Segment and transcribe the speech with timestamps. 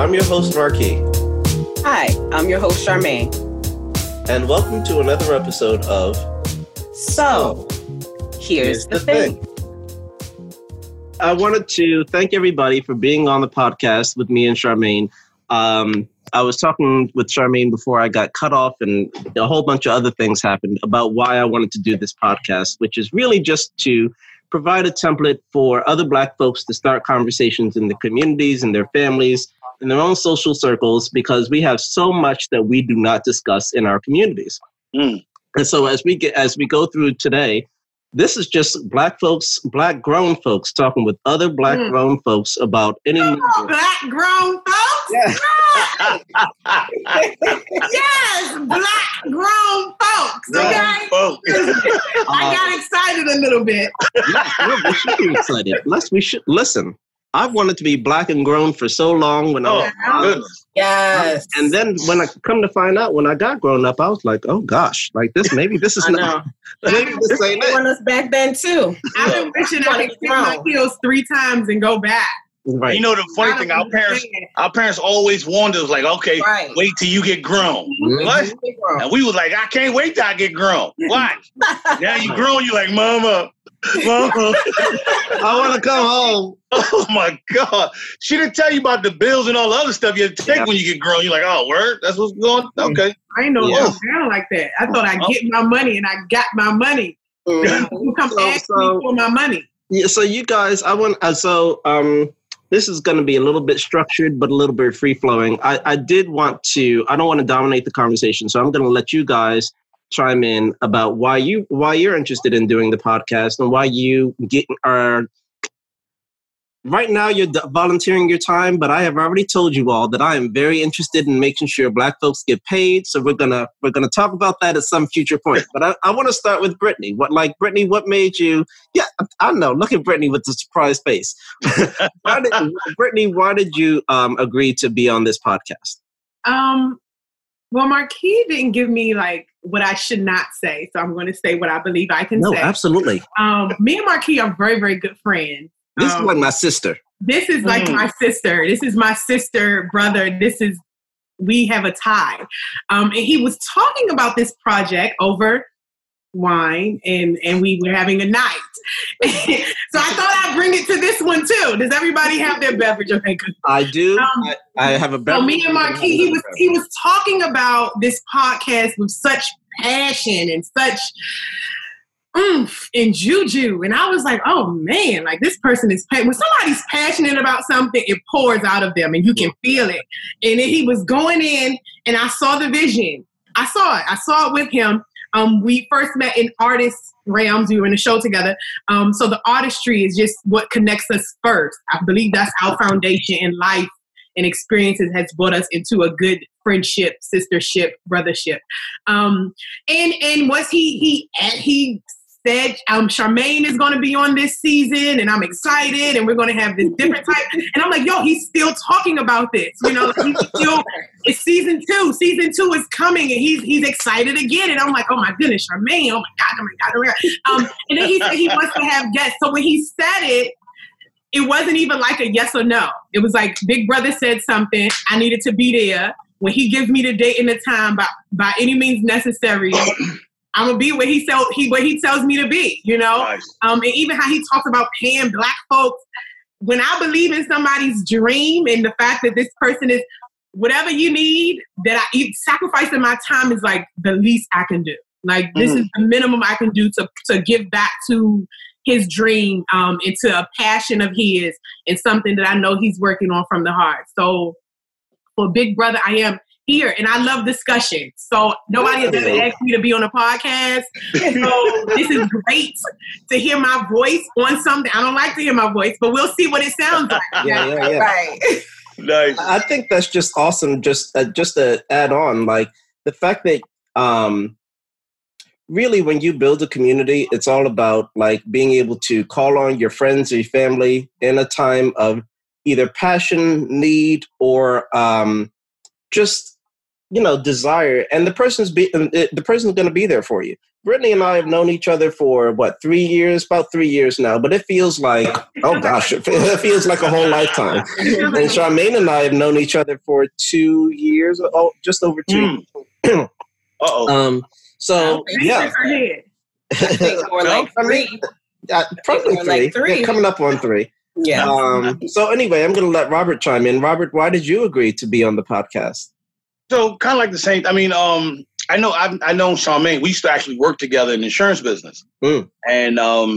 [0.00, 0.94] I'm your host, Marquis.
[1.84, 3.30] Hi, I'm your host, Charmaine.
[4.30, 6.16] And welcome to another episode of
[6.94, 7.68] So,
[8.40, 9.46] here's, the, thing.
[11.20, 15.10] I wanted to thank everybody for being on the podcast with me and Charmaine.
[15.50, 19.84] Um, I was talking with Charmaine before I got cut off, and a whole bunch
[19.84, 23.38] of other things happened about why I wanted to do this podcast, which is really
[23.38, 24.10] just to
[24.50, 28.86] provide a template for other Black folks to start conversations in the communities and their
[28.94, 29.46] families
[29.80, 33.72] in their own social circles because we have so much that we do not discuss
[33.72, 34.60] in our communities.
[34.94, 35.24] Mm.
[35.56, 37.66] And so as we get as we go through today,
[38.12, 41.90] this is just black folks, black grown folks talking with other black Mm.
[41.90, 45.30] grown folks about any Oh, black grown folks.
[47.92, 50.50] yes, black grown folks.
[50.54, 51.08] Okay.
[51.12, 51.38] Oh,
[52.28, 53.90] I got excited a little bit.
[54.14, 55.74] yeah, yeah, we should be excited.
[55.86, 56.96] Let's we should listen.
[57.32, 60.66] I've wanted to be black and grown for so long when I was oh goodness.
[60.76, 61.46] Yes.
[61.56, 64.24] and then when I come to find out when I got grown up, I was
[64.24, 66.52] like, oh gosh, like this maybe this is I not know.
[66.92, 67.72] maybe this ain't They it.
[67.72, 68.96] want us back then too.
[69.18, 72.28] I've been wishing I could kick my heels three times and go back.
[72.66, 72.94] Right.
[72.94, 74.24] You know the funny thing, our parents,
[74.58, 76.70] our parents always warned us like, okay, Right.
[76.76, 77.88] wait till you get grown.
[78.02, 78.24] Mhm.
[78.24, 78.52] What?
[79.02, 80.90] And we was like, I can't wait till I get grown.
[80.98, 81.36] Why?
[82.00, 83.50] now you grown, you like, mama,
[84.04, 84.52] mama.
[85.42, 86.56] I want to come home.
[86.72, 87.90] oh my God.
[88.20, 90.42] She didn't tell you about the bills and all the other stuff you have to
[90.42, 90.64] take Yeah.
[90.66, 91.22] when you get grown.
[91.22, 91.98] You're like, oh, word?
[92.02, 92.92] That's what's going on?
[92.92, 93.14] Okay.
[93.38, 93.84] I ain't know it Yeah.
[93.86, 94.70] was down like that.
[94.78, 97.16] I thought I get my money and I got my money.
[97.46, 99.66] You come So- ask so- me for my money.
[99.92, 102.30] Yeah, so you guys, I want uh, so um
[102.70, 105.58] this is going to be a little bit structured but a little bit free flowing.
[105.64, 108.84] I I did want to I don't want to dominate the conversation, so I'm going
[108.84, 109.72] to let you guys
[110.10, 114.34] chime in about why you why you're interested in doing the podcast and why you
[114.48, 115.26] get are
[116.84, 120.36] Right now, you're volunteering your time, but I have already told you all that I
[120.36, 123.06] am very interested in making sure Black folks get paid.
[123.06, 125.66] So we're gonna we're gonna talk about that at some future point.
[125.74, 127.12] But I, I want to start with Brittany.
[127.12, 127.86] What like Brittany?
[127.86, 128.64] What made you?
[128.94, 129.04] Yeah,
[129.40, 129.72] I know.
[129.72, 131.34] Look at Brittany with the surprise face.
[132.22, 132.52] why did,
[132.96, 135.98] Brittany, why did you um, agree to be on this podcast?
[136.46, 136.98] Um,
[137.70, 141.34] well, Marquis didn't give me like what I should not say, so I'm going to
[141.34, 142.56] say what I believe I can No, say.
[142.60, 143.22] No, absolutely.
[143.38, 145.70] Um, me and Marquis are very, very good friends.
[145.96, 146.96] This Um, is like my sister.
[147.20, 147.94] This is like Mm.
[147.96, 148.66] my sister.
[148.66, 150.36] This is my sister, brother.
[150.40, 150.78] This is,
[151.38, 152.46] we have a tie.
[152.88, 155.66] Um, and he was talking about this project over
[156.32, 158.60] wine and and we were having a night.
[159.22, 161.76] so I thought I'd bring it to this one too.
[161.76, 163.10] Does everybody have their beverage?
[163.10, 163.54] Okay, good.
[163.66, 164.18] I do.
[164.18, 167.92] um, I, I have a So me and Marquis, he was he was talking about
[168.00, 169.44] this podcast with such
[169.82, 171.00] passion and such
[172.36, 176.34] oomph and juju, and I was like, oh man, like this person is pa- when
[176.34, 180.02] somebody's passionate about something, it pours out of them, and you can feel it.
[180.42, 181.76] And then he was going in,
[182.06, 183.26] and I saw the vision.
[183.56, 184.04] I saw it.
[184.08, 185.02] I saw it with him.
[185.34, 187.70] Um, we first met in artist realms.
[187.70, 188.56] We were in a show together.
[188.88, 191.78] Um, so the artistry is just what connects us first.
[191.92, 193.88] I believe that's our foundation in life
[194.36, 198.58] and experiences has brought us into a good friendship, sistership, brothership.
[199.06, 199.52] Um,
[199.88, 202.02] and and was he he he
[202.46, 206.34] said um Charmaine is going to be on this season, and I'm excited, and we're
[206.34, 207.44] going to have this different type.
[207.52, 209.76] And I'm like, yo, he's still talking about this.
[209.84, 210.82] You know, he's still.
[211.24, 212.12] It's season two.
[212.14, 214.70] Season two is coming, and he's he's excited again.
[214.70, 216.10] And I'm like, oh my goodness, Charmaine.
[216.12, 216.56] Oh my god.
[216.58, 216.92] Oh my god.
[216.96, 217.14] Oh my god.
[217.50, 219.36] Um, and then he said he wants to have guests.
[219.42, 220.54] So when he said it,
[221.32, 222.88] it wasn't even like a yes or no.
[223.12, 224.90] It was like Big Brother said something.
[225.08, 226.14] I needed to be there.
[226.38, 229.72] When he gives me the date and the time by by any means necessary,
[230.54, 232.80] I'm gonna be where he tell he where he tells me to be.
[232.84, 233.56] You know, Nice.
[233.62, 236.02] um, and even how he talks about paying black folks.
[236.58, 240.02] When I believe in somebody's dream and the fact that this person is
[240.52, 244.96] whatever you need, that I sacrificing my time is like the least I can do.
[245.24, 248.46] Like this is the minimum I can do to to give back to
[248.84, 251.56] his dream um, into a passion of his
[251.86, 254.06] and something that I know he's working on from the heart.
[254.18, 254.54] So
[255.36, 256.38] for Big Brother, I am
[256.70, 258.12] here and I love discussion.
[258.16, 260.84] So nobody has ever asked me to be on a podcast.
[261.14, 262.74] So this is great
[263.30, 264.90] to hear my voice on something.
[264.94, 267.20] I don't like to hear my voice, but we'll see what it sounds like.
[267.44, 267.98] Yeah, yeah, yeah.
[267.98, 268.62] Right.
[268.98, 269.38] Nice.
[269.38, 270.82] I think that's just awesome.
[270.82, 272.68] Just uh, just to add on, like
[273.04, 273.62] the fact that
[273.96, 274.56] um,
[275.68, 279.78] really when you build a community, it's all about like being able to call on
[279.78, 282.22] your friends or your family in a time of
[282.64, 285.50] either passion, need, or um,
[286.10, 286.58] just
[287.10, 290.56] you know desire and the person's be the person's going to be there for you
[290.84, 294.38] brittany and i have known each other for what three years about three years now
[294.38, 295.28] but it feels like
[295.62, 299.76] oh gosh it feels like a whole lifetime and charmaine and i have known each
[299.76, 302.64] other for two years oh just over two
[303.04, 303.30] mm.
[303.80, 304.42] oh um
[304.78, 305.70] so yeah
[307.30, 308.20] more like three.
[308.72, 309.44] Uh, probably three.
[309.44, 310.00] Like three.
[310.00, 310.92] Yeah, coming up on three.
[311.16, 311.44] Yeah.
[311.44, 313.80] Um, so anyway, I'm going to let Robert chime in.
[313.80, 316.10] Robert, why did you agree to be on the podcast?
[316.70, 317.66] So kind of like the same.
[317.66, 320.00] I mean, um, I know I've I know Charmaine.
[320.00, 322.48] We used to actually work together in the insurance business, mm.
[322.68, 323.36] and um,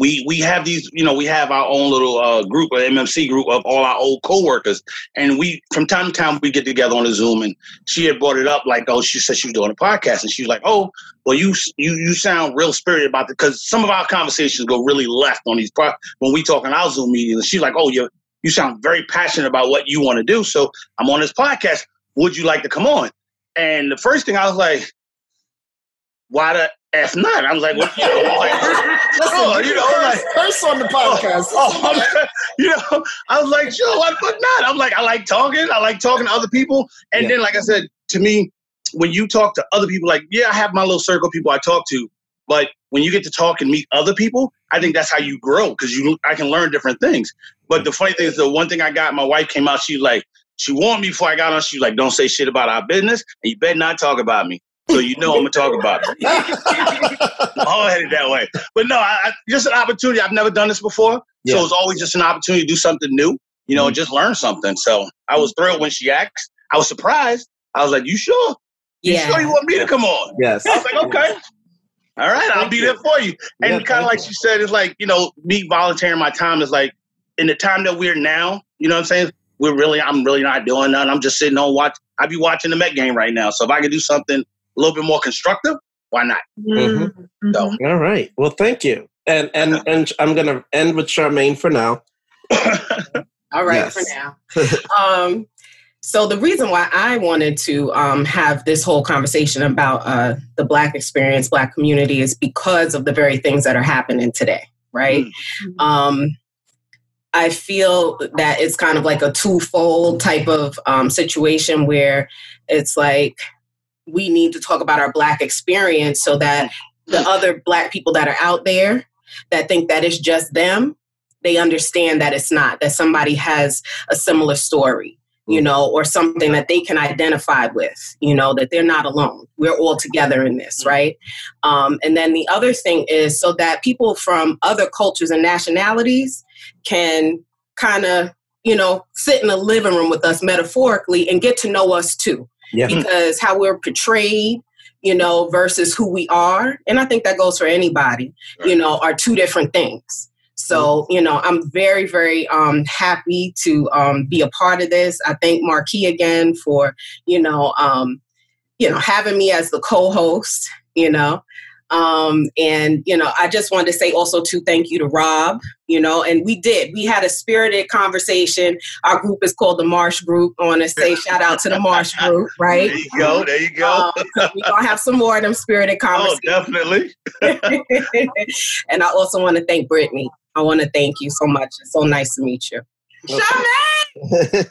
[0.00, 0.88] we we have these.
[0.94, 3.96] You know, we have our own little uh, group, an MMC group of all our
[3.98, 4.82] old coworkers,
[5.14, 7.42] and we from time to time we get together on a Zoom.
[7.42, 7.54] And
[7.86, 10.32] she had brought it up like, oh, she said she was doing a podcast, and
[10.32, 10.90] she was like, oh,
[11.26, 14.82] well, you you you sound real spirited about it because some of our conversations go
[14.82, 17.36] really left on these pro- when we talk on our Zoom meetings.
[17.36, 18.08] And she's like, oh, you
[18.42, 20.44] you sound very passionate about what you want to do.
[20.44, 21.84] So I'm on this podcast
[22.16, 23.10] would you like to come on?
[23.56, 24.92] And the first thing I was like,
[26.28, 27.44] why the F not?
[27.44, 27.96] I was like, what?
[27.96, 28.62] You know, like,
[29.18, 31.48] Listen, oh, you know, like, first on the oh, podcast.
[31.52, 32.26] Oh, oh
[32.58, 34.68] you know, I was like, sure, why the fuck not?
[34.68, 35.68] I'm like, I like talking.
[35.72, 36.88] I like talking to other people.
[37.12, 37.28] And yeah.
[37.30, 38.50] then, like I said, to me,
[38.92, 41.50] when you talk to other people, like, yeah, I have my little circle of people
[41.52, 42.08] I talk to,
[42.48, 45.38] but when you get to talk and meet other people, I think that's how you
[45.38, 47.32] grow because you I can learn different things.
[47.68, 49.98] But the funny thing is, the one thing I got, my wife came out, she
[49.98, 50.24] like,
[50.56, 51.60] she warned me before I got on.
[51.62, 54.46] She was like, "Don't say shit about our business, and you better not talk about
[54.46, 54.60] me."
[54.90, 56.18] So you know I'm gonna talk about it.
[57.56, 60.20] I'm all headed that way, but no, I, I, just an opportunity.
[60.20, 61.54] I've never done this before, yeah.
[61.54, 63.38] so it's always just an opportunity to do something new.
[63.66, 63.94] You know, mm-hmm.
[63.94, 64.76] just learn something.
[64.76, 66.50] So I was thrilled when she asked.
[66.72, 67.48] I was surprised.
[67.74, 68.56] I was like, "You sure?
[69.02, 69.28] You yeah.
[69.28, 70.66] sure you want me to come on?" Yes.
[70.66, 71.40] I was like, "Okay."
[72.16, 73.34] All right, I'll be there for you.
[73.60, 74.26] And yeah, kind of like you.
[74.26, 76.92] she said, it's like, you know, me volunteering my time is like
[77.38, 79.30] in the time that we're now, you know what I'm saying?
[79.58, 81.10] We're really, I'm really not doing nothing.
[81.10, 81.96] I'm just sitting on watch.
[82.18, 83.50] I'd be watching the Met game right now.
[83.50, 85.76] So if I could do something a little bit more constructive,
[86.10, 86.38] why not?
[86.60, 87.04] Mm-hmm.
[87.04, 87.52] mm-hmm.
[87.52, 87.76] So.
[87.86, 88.30] All right.
[88.36, 89.08] Well, thank you.
[89.26, 92.02] And and and I'm gonna end with Charmaine for now.
[93.52, 93.94] All right, yes.
[93.94, 94.36] for now.
[94.98, 95.46] um,
[96.02, 100.64] so the reason why I wanted to um, have this whole conversation about uh, the
[100.64, 105.24] Black experience, Black community, is because of the very things that are happening today, right?
[105.24, 105.80] Mm-hmm.
[105.80, 106.36] Um,
[107.34, 112.28] I feel that it's kind of like a twofold type of um, situation where
[112.68, 113.38] it's like
[114.06, 116.70] we need to talk about our Black experience so that
[117.06, 119.04] the other Black people that are out there
[119.50, 120.96] that think that it's just them,
[121.42, 126.52] they understand that it's not, that somebody has a similar story you know, or something
[126.52, 129.46] that they can identify with, you know, that they're not alone.
[129.58, 131.18] We're all together in this, right?
[131.62, 136.43] Um, and then the other thing is so that people from other cultures and nationalities
[136.84, 137.44] can
[137.76, 138.30] kind of,
[138.62, 142.16] you know, sit in a living room with us metaphorically and get to know us
[142.16, 142.48] too.
[142.72, 142.86] Yeah.
[142.86, 144.60] Because how we're portrayed,
[145.02, 148.32] you know, versus who we are, and I think that goes for anybody,
[148.64, 150.30] you know, are two different things.
[150.56, 155.20] So, you know, I'm very, very um, happy to um, be a part of this.
[155.26, 156.96] I thank Marquis again for,
[157.26, 158.20] you know, um,
[158.78, 161.42] you know, having me as the co-host, you know.
[161.90, 165.60] Um, and you know, I just wanted to say also to thank you to Rob,
[165.86, 166.92] you know, and we did.
[166.94, 168.78] We had a spirited conversation.
[169.04, 170.54] Our group is called the Marsh Group.
[170.58, 172.88] I want to say shout out to the Marsh Group, right?
[172.88, 173.44] There you go.
[173.44, 174.10] There you go.
[174.16, 176.40] Um, we're gonna have some more of them spirited conversations.
[176.44, 177.14] Oh, definitely.
[178.88, 180.30] and I also want to thank Brittany.
[180.54, 181.68] I want to thank you so much.
[181.80, 182.80] It's so nice to meet you.
[183.30, 183.40] Okay.
[183.40, 184.66] Charmaine!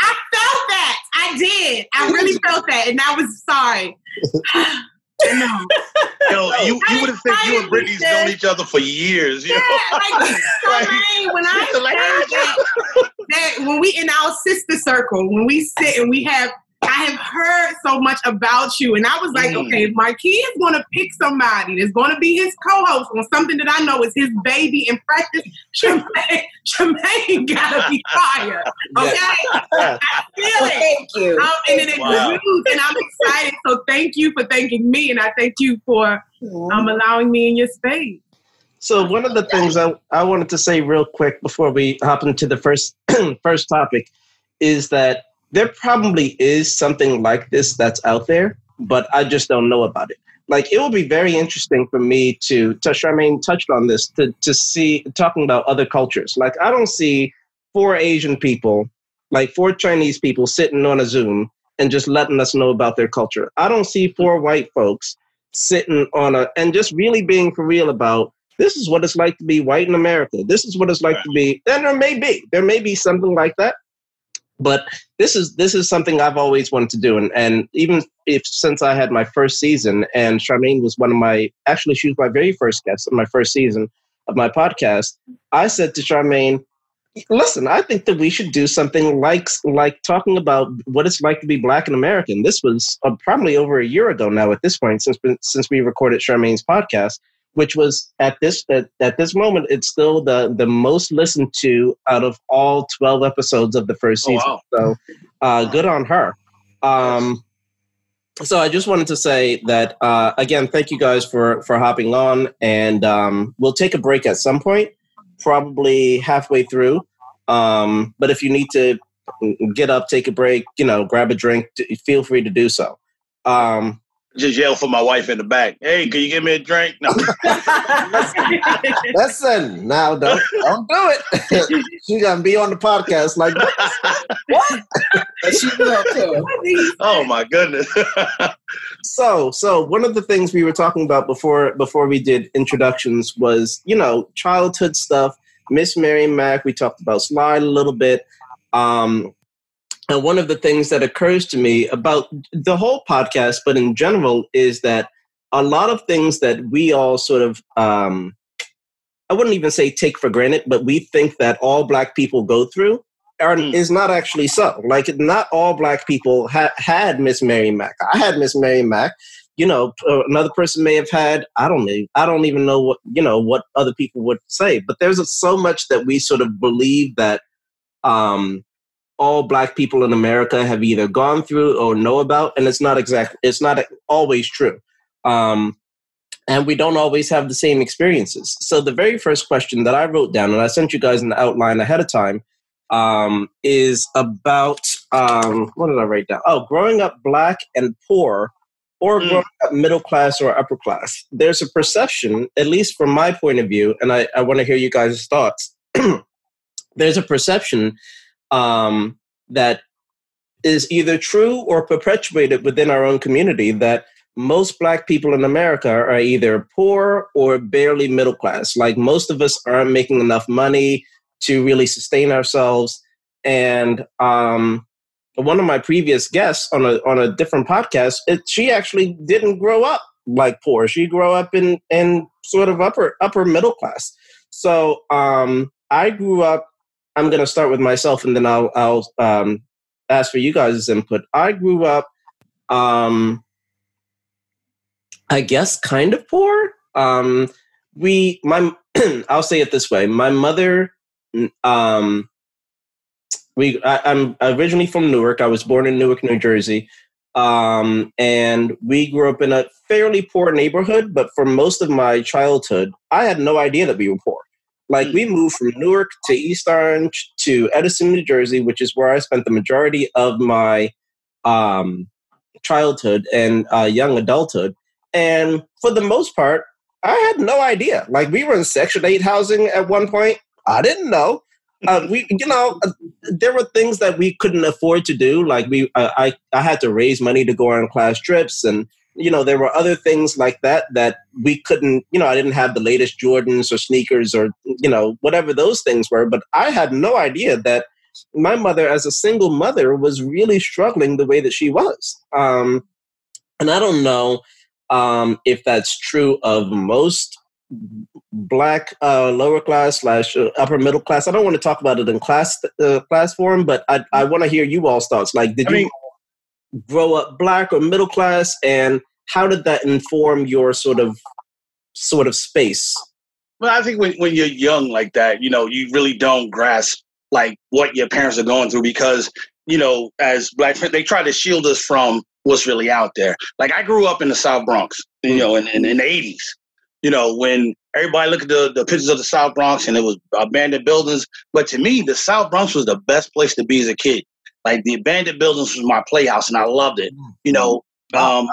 [0.00, 0.98] I felt that.
[1.14, 1.86] I did.
[1.94, 2.88] I really felt that.
[2.88, 3.96] And I was sorry.
[5.24, 5.66] No.
[6.30, 9.46] Yo, you, you would have think you and Brittany's known each other for years.
[9.46, 9.98] You yeah, know?
[9.98, 15.46] like, Charmaine, when I like, ah, that, that, when we in our sister circle, when
[15.46, 16.50] we sit and we have
[16.82, 18.94] I have heard so much about you.
[18.94, 19.66] And I was like, mm.
[19.66, 23.10] okay, if Marquis is going to pick somebody that's going to be his co host
[23.16, 25.42] on something that I know is his baby in practice,
[25.74, 28.64] Charmaine, Charmaine got to be fired.
[28.96, 29.10] Okay?
[29.52, 29.98] I
[30.34, 30.72] feel it.
[30.72, 31.38] Thank you.
[31.38, 32.30] Um, and it wow.
[32.30, 33.54] and I'm excited.
[33.66, 35.10] So thank you for thanking me.
[35.10, 36.24] And I thank you for
[36.72, 38.20] um, allowing me in your space.
[38.78, 42.22] So one of the things I, I wanted to say real quick before we hop
[42.22, 42.96] into the first
[43.42, 44.10] first topic
[44.60, 49.68] is that there probably is something like this that's out there, but I just don't
[49.68, 50.18] know about it.
[50.48, 54.32] Like it will be very interesting for me to, to Charmaine touched on this, to,
[54.40, 56.34] to see talking about other cultures.
[56.36, 57.32] Like I don't see
[57.72, 58.88] four Asian people,
[59.30, 63.08] like four Chinese people sitting on a Zoom and just letting us know about their
[63.08, 63.52] culture.
[63.56, 65.16] I don't see four white folks
[65.52, 69.38] sitting on a and just really being for real about this is what it's like
[69.38, 70.42] to be white in America.
[70.44, 71.62] This is what it's like to be.
[71.68, 73.76] And there may be, there may be something like that,
[74.58, 74.86] but
[75.18, 78.82] this is this is something I've always wanted to do, and and even if since
[78.82, 82.28] I had my first season, and Charmaine was one of my actually she was my
[82.28, 83.88] very first guest in my first season
[84.26, 85.16] of my podcast.
[85.52, 86.64] I said to Charmaine,
[87.30, 91.40] "Listen, I think that we should do something like like talking about what it's like
[91.40, 94.50] to be Black and American." This was uh, probably over a year ago now.
[94.50, 97.20] At this point, since since we recorded Charmaine's podcast,
[97.54, 101.96] which was at this at, at this moment it's still the the most listened to
[102.08, 104.42] out of all 12 episodes of the first season.
[104.46, 104.78] oh, wow.
[104.78, 104.94] so
[105.42, 106.36] uh, good on her.
[106.82, 107.44] Um,
[108.44, 112.14] so i just wanted to say that uh, again thank you guys for for hopping
[112.14, 114.90] on and um, we'll take a break at some point
[115.38, 117.00] probably halfway through.
[117.46, 118.98] Um, but if you need to
[119.74, 121.66] get up take a break you know grab a drink
[122.04, 122.98] feel free to do so.
[123.44, 124.00] Um,
[124.38, 125.76] just yell for my wife in the back.
[125.80, 126.96] Hey, can you give me a drink?
[127.00, 127.10] No.
[129.14, 131.22] Listen, now don't don't do it.
[132.06, 133.54] She's gonna be on the podcast like
[134.48, 134.82] what?
[135.52, 136.94] she will too.
[137.00, 137.92] Oh my goodness.
[139.02, 143.36] so so one of the things we were talking about before before we did introductions
[143.36, 145.36] was, you know, childhood stuff.
[145.70, 148.26] Miss Mary Mack, we talked about Slide a little bit.
[148.72, 149.34] Um,
[150.08, 153.94] and one of the things that occurs to me about the whole podcast, but in
[153.94, 155.10] general, is that
[155.52, 158.34] a lot of things that we all sort of, um,
[159.28, 162.66] I wouldn't even say take for granted, but we think that all Black people go
[162.66, 163.04] through
[163.40, 163.74] are, mm.
[163.74, 164.82] is not actually so.
[164.86, 167.96] Like, not all Black people ha- had Miss Mary Mack.
[168.14, 169.12] I had Miss Mary Mack.
[169.58, 171.44] You know, another person may have had.
[171.56, 172.06] I don't know.
[172.14, 174.78] I don't even know what you know what other people would say.
[174.78, 177.42] But there's a, so much that we sort of believe that
[178.04, 178.62] um,
[179.18, 182.98] all black people in America have either gone through or know about, and it's not
[182.98, 184.80] exactly it's not always true.
[185.24, 185.76] Um,
[186.48, 188.56] and we don't always have the same experiences.
[188.60, 191.34] So the very first question that I wrote down, and I sent you guys an
[191.34, 192.42] outline ahead of time,
[192.90, 194.80] um, is about
[195.12, 196.40] um, what did I write down?
[196.46, 198.52] Oh, growing up black and poor,
[199.00, 199.28] or mm.
[199.28, 201.24] growing up middle class or upper class.
[201.30, 204.64] There's a perception, at least from my point of view, and I, I want to
[204.64, 205.74] hear you guys' thoughts.
[206.96, 207.96] there's a perception
[208.50, 209.82] um, that
[210.64, 215.90] is either true or perpetuated within our own community that most black people in America
[215.90, 218.76] are either poor or barely middle class.
[218.76, 221.04] Like most of us aren't making enough money
[221.40, 223.00] to really sustain ourselves.
[223.44, 224.86] And um,
[225.34, 229.58] one of my previous guests on a on a different podcast, it, she actually didn't
[229.58, 230.86] grow up like poor.
[230.86, 234.12] She grew up in in sort of upper upper middle class.
[234.50, 236.67] So um, I grew up
[237.18, 239.62] I'm going to start with myself, and then I'll I'll um,
[240.08, 241.22] ask for you guys' input.
[241.34, 242.08] I grew up,
[242.68, 243.44] um,
[245.28, 246.72] I guess, kind of poor.
[246.94, 247.50] Um,
[247.96, 248.70] we, my,
[249.28, 250.92] I'll say it this way: my mother,
[251.64, 252.30] um,
[253.56, 255.40] we, I, I'm originally from Newark.
[255.40, 256.88] I was born in Newark, New Jersey.
[257.34, 262.22] Um, and we grew up in a fairly poor neighborhood, but for most of my
[262.22, 264.38] childhood, I had no idea that we were poor.
[264.88, 269.10] Like we moved from Newark to East Orange to Edison, New Jersey, which is where
[269.12, 270.92] I spent the majority of my
[271.44, 272.08] um,
[272.62, 274.74] childhood and uh, young adulthood.
[275.12, 276.64] And for the most part,
[277.02, 278.06] I had no idea.
[278.08, 280.38] Like we were in Section Eight housing at one point.
[280.66, 281.42] I didn't know.
[281.86, 282.90] Uh, we, you know, uh,
[283.22, 285.46] there were things that we couldn't afford to do.
[285.46, 288.88] Like we, uh, I, I had to raise money to go on class trips, and
[289.18, 292.52] you know, there were other things like that that we couldn't, you know, I didn't
[292.52, 296.26] have the latest Jordans or sneakers or, you know, whatever those things were.
[296.26, 297.86] But I had no idea that
[298.34, 302.16] my mother, as a single mother, was really struggling the way that she was.
[302.36, 302.86] Um,
[303.60, 304.40] and I don't know
[304.90, 307.36] um, if that's true of most
[308.32, 311.28] black uh, lower class slash uh, upper middle class.
[311.28, 314.24] I don't want to talk about it in class uh, class form, but I, I
[314.24, 315.34] want to hear you all's thoughts.
[315.34, 315.90] Like, did I you mean,
[316.88, 321.18] grow up black or middle class, and how did that inform your sort of
[321.94, 322.94] sort of space?
[323.60, 326.98] Well, I think when, when you're young like that, you know, you really don't grasp
[327.30, 329.30] like what your parents are going through because,
[329.66, 333.36] you know, as black they try to shield us from what's really out there.
[333.58, 336.36] Like I grew up in the South Bronx, you know, in, in, in the 80s.
[337.02, 340.02] You know, when everybody looked at the, the pictures of the South Bronx and it
[340.02, 341.26] was abandoned buildings.
[341.52, 344.24] But to me, the South Bronx was the best place to be as a kid.
[344.64, 347.14] Like the abandoned buildings was my playhouse and I loved it.
[347.14, 347.30] Mm.
[347.44, 347.82] You know,
[348.14, 348.46] um,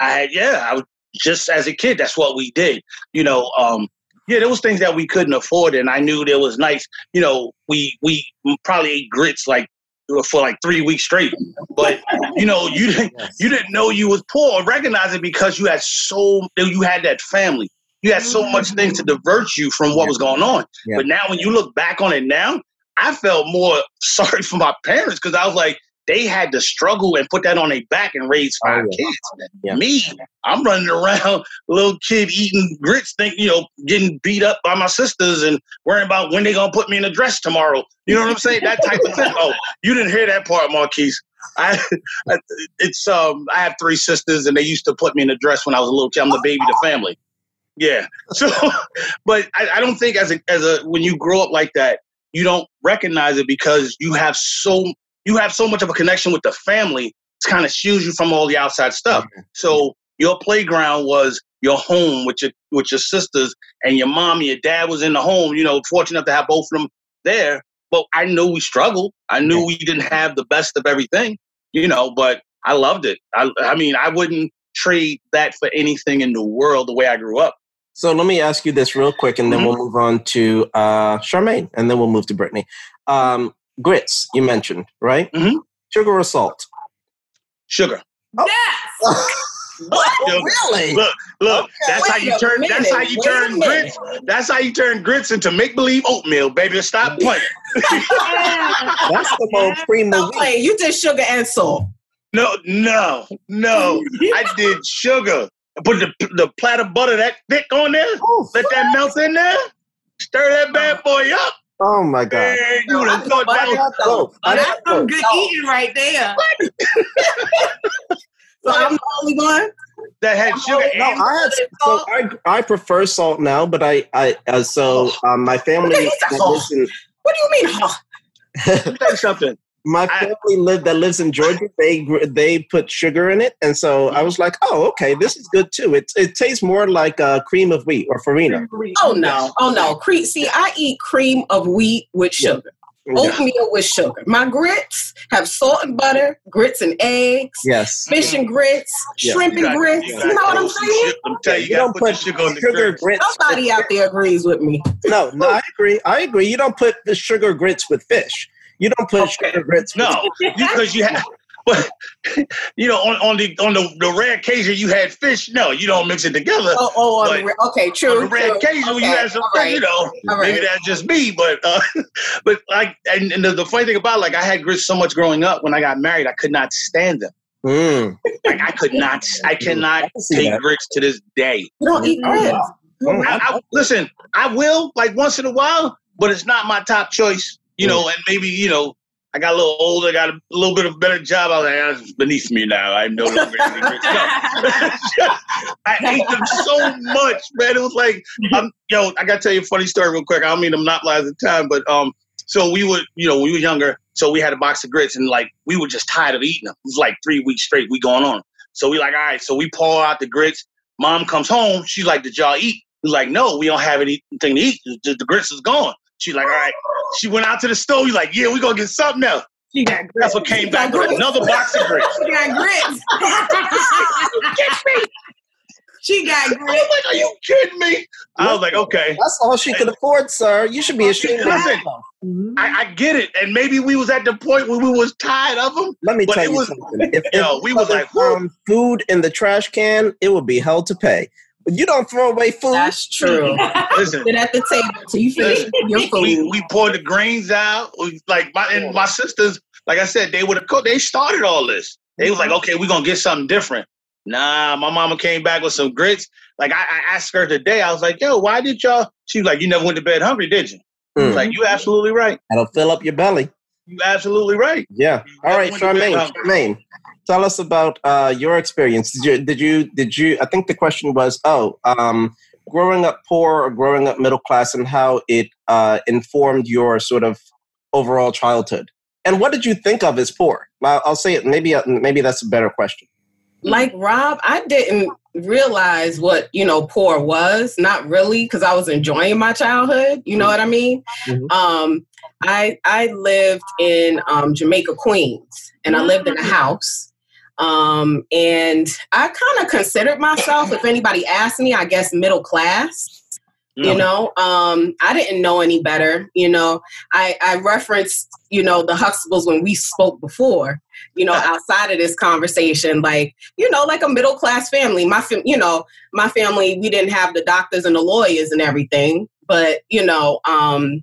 [0.00, 2.82] I had, yeah, I was just as a kid, that's what we did.
[3.12, 3.88] You know, um,
[4.28, 6.86] yeah, there was things that we couldn't afford, and I knew there was nice.
[7.12, 8.24] You know, we we
[8.64, 9.66] probably ate grits like
[10.28, 11.34] for like three weeks straight.
[11.74, 12.00] But
[12.36, 13.36] you know, you didn't yes.
[13.40, 17.02] you didn't know you was poor or recognize it because you had so you had
[17.04, 17.68] that family.
[18.02, 20.64] You had so much things to divert you from what was going on.
[20.86, 20.96] Yeah.
[20.96, 22.60] But now, when you look back on it now,
[22.96, 27.16] I felt more sorry for my parents because I was like, they had to struggle
[27.16, 29.06] and put that on their back and raise oh, five oh, yeah.
[29.06, 29.18] kids.
[29.64, 29.74] Yeah.
[29.76, 30.02] Me,
[30.44, 34.86] I'm running around, little kid eating grits, think you know, getting beat up by my
[34.86, 37.84] sisters and worrying about when they gonna put me in a dress tomorrow.
[38.06, 38.60] You know what I'm saying?
[38.64, 39.32] That type of thing.
[39.36, 41.22] Oh, you didn't hear that part, Marquise.
[41.56, 41.78] I,
[42.78, 45.66] it's um, I have three sisters, and they used to put me in a dress
[45.66, 46.20] when I was a little kid.
[46.20, 47.18] I'm the baby of the family.
[47.76, 48.06] Yeah.
[48.32, 48.48] So,
[49.26, 52.00] but I, I don't think as a as a when you grow up like that,
[52.32, 54.92] you don't recognize it because you have so
[55.24, 57.06] you have so much of a connection with the family.
[57.06, 59.24] It kind of shields you from all the outside stuff.
[59.24, 59.46] Okay.
[59.54, 64.46] So your playground was your home with your with your sisters and your mom and
[64.46, 65.54] your dad was in the home.
[65.54, 66.88] You know, fortunate enough to have both of them
[67.24, 67.62] there.
[67.90, 69.12] But I knew we struggled.
[69.28, 71.38] I knew we didn't have the best of everything.
[71.72, 73.18] You know, but I loved it.
[73.34, 76.88] I, I mean, I wouldn't trade that for anything in the world.
[76.88, 77.56] The way I grew up.
[77.94, 79.68] So let me ask you this real quick, and then mm-hmm.
[79.68, 82.64] we'll move on to uh, Charmaine, and then we'll move to Brittany.
[83.06, 85.30] Um, grits, you mentioned, right?
[85.32, 85.58] Mm-hmm.
[85.90, 86.66] Sugar or salt?
[87.66, 88.02] Sugar.
[88.38, 88.46] Oh.
[88.46, 89.38] Yes.
[89.88, 90.18] What?
[90.28, 90.94] really?
[90.94, 91.64] Look, look.
[91.64, 91.72] Okay.
[91.88, 92.60] That's, how you turn.
[92.68, 93.98] That's how you turn grits.
[94.24, 96.80] That's how you turn grits into make believe oatmeal, baby.
[96.82, 97.42] Stop playing.
[97.74, 100.58] that's the most cream of wheat.
[100.58, 101.84] You did sugar and salt.
[102.32, 104.02] No, no, no.
[104.34, 105.48] I did sugar.
[105.84, 108.06] Put the the plate of butter that thick on there.
[108.16, 109.56] Ooh, Let that melt in there.
[110.20, 111.54] Stir that bad boy up.
[111.80, 112.56] Oh my god!
[112.58, 115.40] Man, you would have thought that was oh, that's some good no.
[115.40, 116.36] eating right there.
[118.64, 119.70] so I'm the only one
[120.20, 120.88] that had sugar.
[120.96, 121.52] No, I had.
[121.80, 126.08] So I, I prefer salt now, but I I uh, so um, my family.
[126.30, 127.80] what do you mean?
[128.66, 131.68] Let me tell you something my family live that lives in Georgia.
[131.78, 135.48] They they put sugar in it, and so I was like, "Oh, okay, this is
[135.48, 138.66] good too." It it tastes more like uh, cream of wheat or farina.
[139.02, 140.24] Oh no, oh no, cream.
[140.24, 142.62] See, I eat cream of wheat with sugar.
[143.04, 143.14] Yeah.
[143.16, 144.22] Oatmeal with sugar.
[144.26, 147.58] My grits have salt and butter, grits and eggs.
[147.64, 148.06] Yes.
[148.08, 149.32] Fish and grits, yeah.
[149.32, 150.06] shrimp and grits.
[150.06, 151.12] You, you know what I'm saying?
[151.24, 153.24] I'm telling you, you, don't put, sugar on the sugar grits.
[153.40, 154.80] Nobody out there agrees with me.
[155.04, 155.98] No, no, I agree.
[156.04, 156.46] I agree.
[156.46, 158.48] You don't put the sugar grits with fish.
[158.82, 159.50] You don't put okay.
[159.52, 159.94] sugar grits.
[159.94, 161.22] No, because you have.
[161.64, 161.88] But
[162.76, 165.86] you know, on, on the on the, the rare occasion you had fish, no, you
[165.86, 166.74] don't mix it together.
[166.76, 168.16] Oh, oh the, okay, true.
[168.16, 168.56] On the rare true.
[168.56, 168.98] occasion okay.
[168.98, 169.74] you had some fish, right.
[169.74, 171.30] you know, maybe that's just me.
[171.30, 171.80] But uh,
[172.44, 175.14] but like, and, and the, the, funny thing about like I had grits so much
[175.14, 175.62] growing up.
[175.62, 177.30] When I got married, I could not stand them.
[177.64, 178.18] Mm.
[178.44, 180.60] Like I could not, I cannot I take that.
[180.60, 181.58] grits to this day.
[181.58, 182.58] You don't eat grits.
[183.04, 183.24] Mm.
[183.24, 187.12] I, I, listen, I will like once in a while, but it's not my top
[187.12, 187.58] choice.
[187.78, 188.94] You know, and maybe you know
[189.34, 191.50] I got a little older, I got a little bit of a better job.
[191.50, 192.92] I was like, that's beneath me now.
[192.94, 193.58] I'm no longer in no.
[195.86, 197.76] I ate them so much, man.
[197.76, 200.42] It was like, I'm, yo, I got to tell you a funny story real quick.
[200.42, 202.12] I don't mean to monopolize the time, but um,
[202.44, 205.16] so we would, you know, we were younger, so we had a box of grits
[205.16, 206.74] and like we were just tired of eating them.
[206.74, 208.42] It was like three weeks straight, we going on.
[208.74, 210.66] So we like, all right, so we pour out the grits.
[210.98, 212.82] Mom comes home, she's like, did y'all eat?
[213.02, 214.80] We like, no, we don't have anything to eat.
[214.84, 215.94] The, the grits is gone.
[216.22, 216.72] She's like, all right.
[217.18, 218.04] She went out to the store.
[218.04, 219.44] He's like, yeah, we gonna get something else.
[219.74, 220.12] She got grits.
[220.14, 222.06] That's what came she back with another box of grits.
[222.22, 223.00] She got grits.
[224.56, 225.04] Get me.
[226.02, 226.62] She got grits.
[226.68, 228.06] I was like, are you kidding me?
[228.36, 229.16] I was like, okay.
[229.20, 230.66] That's all she could afford, sir.
[230.66, 233.30] You should be ashamed Listen, of I, I, get it.
[233.40, 235.96] And maybe we was at the point where we was tired of them.
[236.02, 237.10] Let me tell you was, something.
[237.12, 240.84] If, yo, we was like, um, food in the trash can, it would be hell
[240.84, 241.28] to pay.
[241.66, 242.72] You don't throw away food.
[242.72, 243.56] That's true.
[243.96, 246.22] Listen, sit at the table till you finish your food.
[246.22, 247.92] We, we poured the grains out.
[248.28, 250.84] Like my and my sisters, like I said, they would have cooked.
[250.84, 251.98] They started all this.
[252.18, 253.86] They was like, okay, we're gonna get something different.
[254.24, 256.28] Nah, my mama came back with some grits.
[256.58, 259.10] Like I, I asked her today, I was like, yo, why did y'all?
[259.26, 260.78] She was like, you never went to bed hungry, did you?
[261.18, 261.34] Mm.
[261.34, 262.40] like, you absolutely right.
[262.48, 263.50] That'll fill up your belly.
[263.86, 264.86] You absolutely right.
[264.90, 265.24] Yeah.
[265.26, 266.30] You All right, Charmaine.
[266.30, 266.78] Charmaine
[267.26, 269.12] tell us about uh, your experience.
[269.12, 272.34] Did you, did you, did you, I think the question was, oh, um,
[272.68, 277.24] growing up poor or growing up middle class and how it uh, informed your sort
[277.24, 277.40] of
[277.92, 278.90] overall childhood.
[279.24, 280.68] And what did you think of as poor?
[280.82, 283.08] I'll, I'll say it, maybe, uh, maybe that's a better question.
[283.62, 288.88] Like Rob, I didn't realize what, you know, poor was, not really, because I was
[288.88, 290.22] enjoying my childhood.
[290.24, 291.04] You know what I mean?
[291.28, 291.50] Mm-hmm.
[291.52, 292.06] Um,
[292.42, 297.11] I, I lived in um, Jamaica, Queens, and I lived in a house
[297.58, 303.18] um, and I kind of considered myself, if anybody asked me, I guess middle class.
[303.74, 306.30] You know, um, I didn't know any better.
[306.34, 306.82] You know,
[307.14, 310.78] I, I referenced, you know, the Huxtables when we spoke before,
[311.14, 315.06] you know, outside of this conversation, like, you know, like a middle class family.
[315.06, 318.60] My, fam- you know, my family, we didn't have the doctors and the lawyers and
[318.60, 321.02] everything, but, you know, um,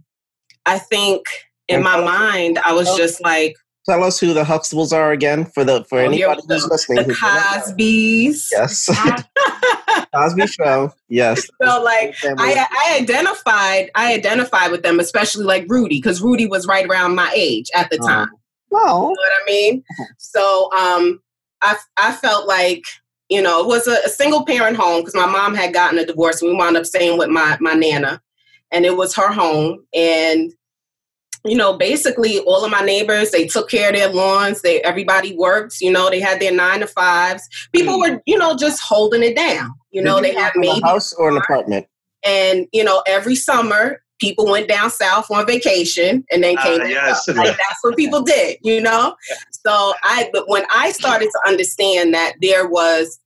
[0.67, 1.25] I think
[1.69, 3.55] in my mind, I was just like,
[3.89, 7.07] tell us who the Huxtables are again for the for oh, anybody who's listening.
[7.07, 8.49] The Cosbys.
[8.51, 8.89] Yes.
[10.13, 10.93] Cosby Show.
[11.07, 11.47] Yes.
[11.61, 16.67] So like I, I identified I identified with them, especially like Rudy, because Rudy was
[16.67, 18.07] right around my age at the uh-huh.
[18.07, 18.29] time.
[18.69, 19.83] well, you know what I mean.
[20.17, 21.21] So um,
[21.61, 22.83] I I felt like
[23.29, 26.05] you know it was a, a single parent home because my mom had gotten a
[26.05, 28.21] divorce and we wound up staying with my my nana,
[28.71, 30.53] and it was her home and
[31.49, 34.61] you know, basically all of my neighbors, they took care of their lawns.
[34.61, 37.47] They everybody worked, you know, they had their nine to fives.
[37.73, 38.09] People mm.
[38.09, 39.71] were, you know, just holding it down.
[39.91, 41.87] You know, they had maybe a house or an apartment.
[42.23, 46.85] And, you know, every summer people went down south on vacation and then came uh,
[46.85, 47.27] yes.
[47.29, 49.15] like that's what people did, you know?
[49.65, 53.19] So I but when I started to understand that there was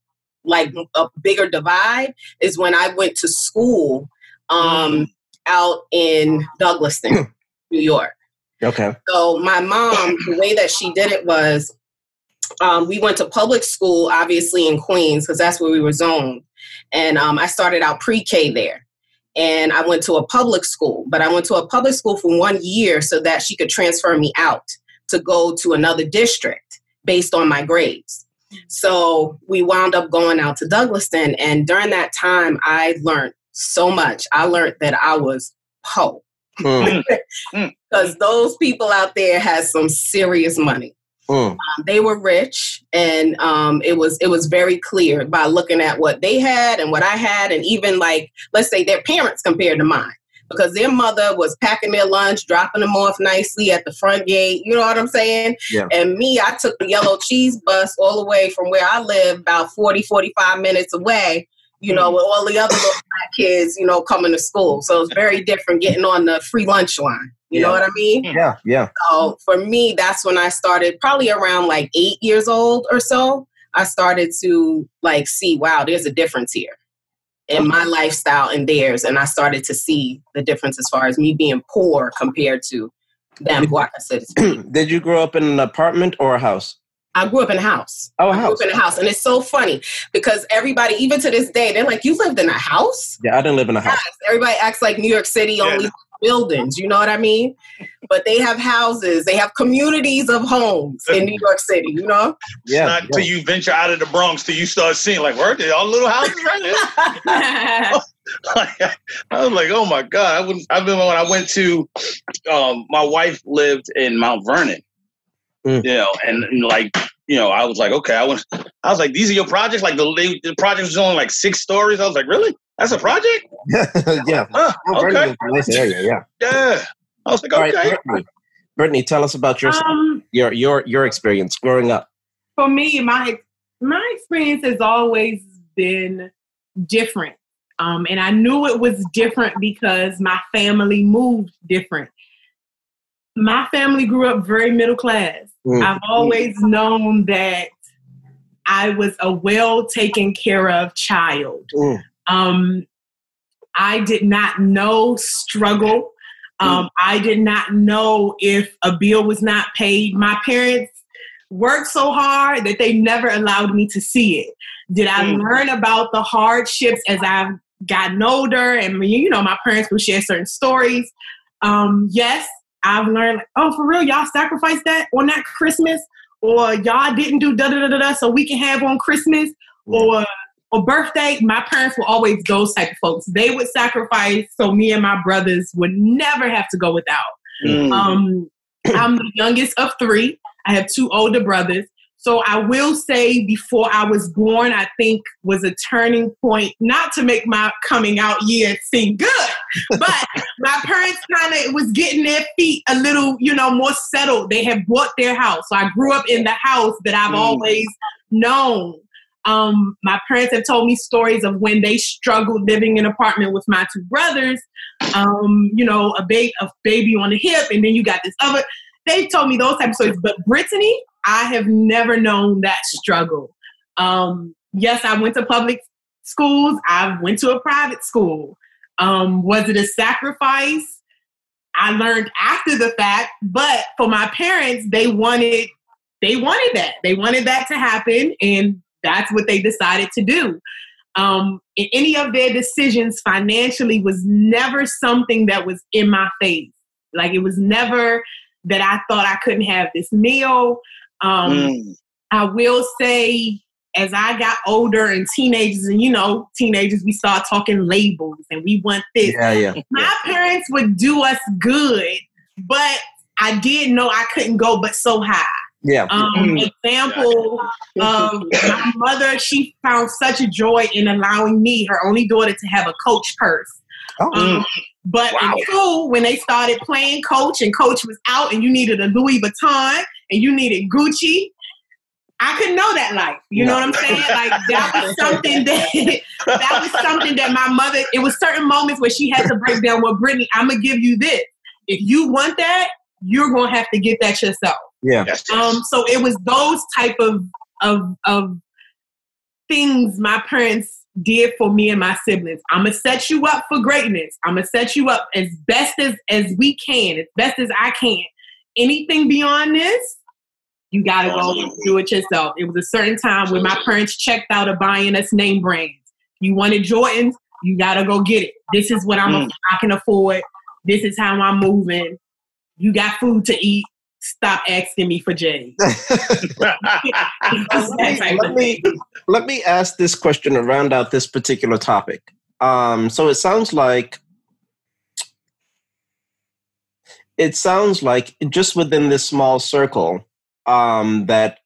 [0.44, 4.08] like a bigger divide is when I went to school
[4.50, 5.06] um mm.
[5.46, 7.32] out in Douglaston.
[7.74, 8.14] New York.
[8.62, 8.94] Okay.
[9.08, 11.76] So my mom, the way that she did it was
[12.60, 16.42] um, we went to public school, obviously in Queens, because that's where we were zoned.
[16.92, 18.86] And um, I started out pre K there.
[19.36, 22.38] And I went to a public school, but I went to a public school for
[22.38, 24.68] one year so that she could transfer me out
[25.08, 28.26] to go to another district based on my grades.
[28.68, 31.34] So we wound up going out to Douglaston.
[31.40, 34.28] And during that time, I learned so much.
[34.30, 35.52] I learned that I was
[35.84, 36.22] po.
[36.56, 37.04] Because
[37.54, 37.74] mm.
[38.20, 40.94] those people out there had some serious money.
[41.28, 41.52] Mm.
[41.52, 45.98] Um, they were rich, and um, it was it was very clear by looking at
[45.98, 49.78] what they had and what I had, and even like let's say their parents compared
[49.78, 50.12] to mine,
[50.50, 54.62] because their mother was packing their lunch, dropping them off nicely at the front gate.
[54.64, 55.56] You know what I'm saying?
[55.70, 55.86] Yeah.
[55.90, 59.40] And me, I took the yellow cheese bus all the way from where I live,
[59.40, 61.48] about 40, 45 minutes away,
[61.84, 64.82] you know, with all the other little black kids, you know, coming to school.
[64.82, 67.32] So it's very different getting on the free lunch line.
[67.50, 67.66] You yeah.
[67.66, 68.24] know what I mean?
[68.24, 68.88] Yeah, yeah.
[69.08, 73.46] So for me, that's when I started, probably around like eight years old or so.
[73.74, 76.76] I started to like see, wow, there's a difference here
[77.48, 79.04] in my lifestyle and theirs.
[79.04, 82.90] And I started to see the difference as far as me being poor compared to
[83.40, 83.88] them who I
[84.70, 86.76] Did you grow up in an apartment or a house?
[87.14, 88.12] I grew up in a house.
[88.18, 88.42] Oh, a house.
[88.42, 88.98] I grew up in a house.
[88.98, 92.48] And it's so funny because everybody, even to this day, they're like, You lived in
[92.48, 93.18] a house?
[93.22, 93.98] Yeah, I didn't live in a house.
[94.04, 94.16] Yes.
[94.28, 95.64] Everybody acts like New York City yeah.
[95.64, 95.90] only
[96.24, 97.54] buildings, you know what I mean?
[98.08, 102.36] But they have houses, they have communities of homes in New York City, you know?
[102.66, 102.86] Yeah.
[102.86, 105.54] not until you venture out of the Bronx till you start seeing, like, where are
[105.54, 106.74] they all little houses right there?
[109.30, 110.42] I was like, oh my God.
[110.42, 111.88] I, wouldn't, I remember when I went to,
[112.50, 114.80] um, my wife lived in Mount Vernon.
[115.66, 115.84] Mm.
[115.84, 116.90] You know, and, and, like
[117.26, 119.82] you know, I was like, okay, I was, I was like, these are your projects.
[119.82, 122.00] Like the the project was only like six stories.
[122.00, 122.54] I was like, really?
[122.78, 123.46] That's a project?
[123.68, 123.86] yeah,
[124.26, 124.46] yeah.
[124.50, 125.34] Huh, okay.
[125.42, 126.20] Nice area, yeah.
[126.40, 126.84] Yeah.
[127.26, 127.72] I was like, okay.
[127.72, 128.26] Right, Brittany,
[128.76, 132.08] Brittany, tell us about your um, your your your experience growing up.
[132.56, 133.38] For me, my
[133.80, 135.42] my experience has always
[135.76, 136.30] been
[136.86, 137.36] different.
[137.80, 142.10] Um, and I knew it was different because my family moved different
[143.36, 145.48] my family grew up very middle class.
[145.66, 145.82] Mm.
[145.82, 147.68] I've always known that
[148.66, 151.68] I was a well taken care of child.
[151.74, 152.02] Mm.
[152.26, 152.86] Um,
[153.76, 156.12] I did not know struggle.
[156.60, 156.88] Um, mm.
[157.00, 160.14] I did not know if a bill was not paid.
[160.14, 160.92] My parents
[161.50, 164.54] worked so hard that they never allowed me to see it.
[164.92, 165.42] Did I mm.
[165.42, 167.54] learn about the hardships as I've
[167.86, 168.74] gotten older?
[168.76, 171.10] And you know, my parents would share certain stories.
[171.62, 172.46] Um, yes,
[172.84, 176.00] I've learned, oh, for real, y'all sacrifice that on that Christmas,
[176.42, 179.50] or y'all didn't do da da da da so we can have on Christmas,
[179.86, 180.24] or
[180.70, 181.38] or birthday.
[181.40, 183.26] My parents were always those type of folks.
[183.26, 187.22] They would sacrifice so me and my brothers would never have to go without.
[187.64, 187.92] Mm.
[187.92, 188.50] Um,
[188.86, 190.38] I'm the youngest of three.
[190.66, 191.86] I have two older brothers.
[192.24, 197.12] So I will say before I was born, I think was a turning point, not
[197.12, 199.50] to make my coming out year seem good,
[199.90, 200.24] but
[200.58, 204.48] my parents kind of was getting their feet a little, you know, more settled.
[204.48, 205.64] They had bought their house.
[205.68, 207.38] So I grew up in the house that I've mm.
[207.38, 207.86] always
[208.30, 208.98] known.
[209.44, 213.52] Um, my parents have told me stories of when they struggled living in an apartment
[213.52, 214.62] with my two brothers.
[215.14, 218.34] Um, you know, a, ba- a baby on the hip, and then you got this
[218.40, 218.64] other.
[219.06, 220.16] They've told me those type of stories.
[220.22, 223.54] But Brittany, I have never known that struggle.
[223.96, 225.80] Um, yes, I went to public
[226.22, 226.78] schools.
[226.86, 228.56] I went to a private school.
[228.98, 231.00] Um, was it a sacrifice?
[231.76, 235.68] I learned after the fact, but for my parents, they wanted
[236.22, 236.94] they wanted that.
[237.02, 240.60] They wanted that to happen, and that's what they decided to do.
[241.16, 246.70] Um, any of their decisions financially was never something that was in my face.
[247.12, 248.24] Like it was never
[248.64, 250.80] that I thought I couldn't have this meal.
[251.20, 251.96] Um, mm.
[252.30, 253.60] I will say,
[253.96, 258.64] as I got older and teenagers, and you know, teenagers, we start talking labels and
[258.64, 259.34] we want this.
[259.34, 259.74] Yeah, yeah.
[259.90, 262.18] My parents would do us good,
[262.58, 262.98] but
[263.38, 265.44] I did know I couldn't go but so high.
[265.84, 266.06] Yeah.
[266.10, 266.70] Um, mm.
[266.82, 267.60] example
[268.00, 272.66] of my mother, she found such a joy in allowing me, her only daughter, to
[272.68, 273.70] have a coach purse.
[274.20, 274.32] Oh.
[274.34, 274.64] Um,
[275.04, 275.52] but wow.
[275.52, 279.06] in school, when they started playing coach and coach was out and you needed a
[279.06, 281.50] Louis Vuitton and you needed Gucci,
[282.40, 283.40] I couldn't know that life.
[283.50, 283.72] You no.
[283.72, 284.20] know what I'm saying?
[284.20, 285.88] Like that was something that
[286.46, 288.00] that was something that my mother.
[288.12, 290.02] It was certain moments where she had to break down.
[290.02, 291.42] Well, Brittany, I'm gonna give you this.
[291.86, 292.90] If you want that,
[293.22, 294.76] you're gonna have to get that yourself.
[295.02, 295.24] Yeah.
[295.52, 295.82] Um.
[295.84, 297.44] So it was those type of
[297.82, 298.58] of of
[299.68, 302.60] things my parents did for me and my siblings.
[302.70, 304.36] I'm gonna set you up for greatness.
[304.44, 307.92] I'm gonna set you up as best as as we can, as best as I
[307.92, 308.24] can.
[308.76, 310.16] Anything beyond this,
[310.90, 312.54] you gotta go do it yourself.
[312.58, 315.94] It was a certain time when my parents checked out of buying us name brands.
[316.40, 318.54] You wanted Jordans, you gotta go get it.
[318.72, 319.50] This is what I'm mm.
[319.70, 320.42] I can afford.
[320.84, 322.18] This is how I'm moving.
[322.76, 323.84] You got food to eat
[324.24, 325.76] stop asking me for Jay.
[326.58, 326.78] let,
[328.54, 328.82] me,
[329.28, 332.32] let me ask this question to round out this particular topic.
[332.60, 334.18] Um, so it sounds like
[337.36, 340.24] it sounds like just within this small circle
[340.66, 341.58] um, that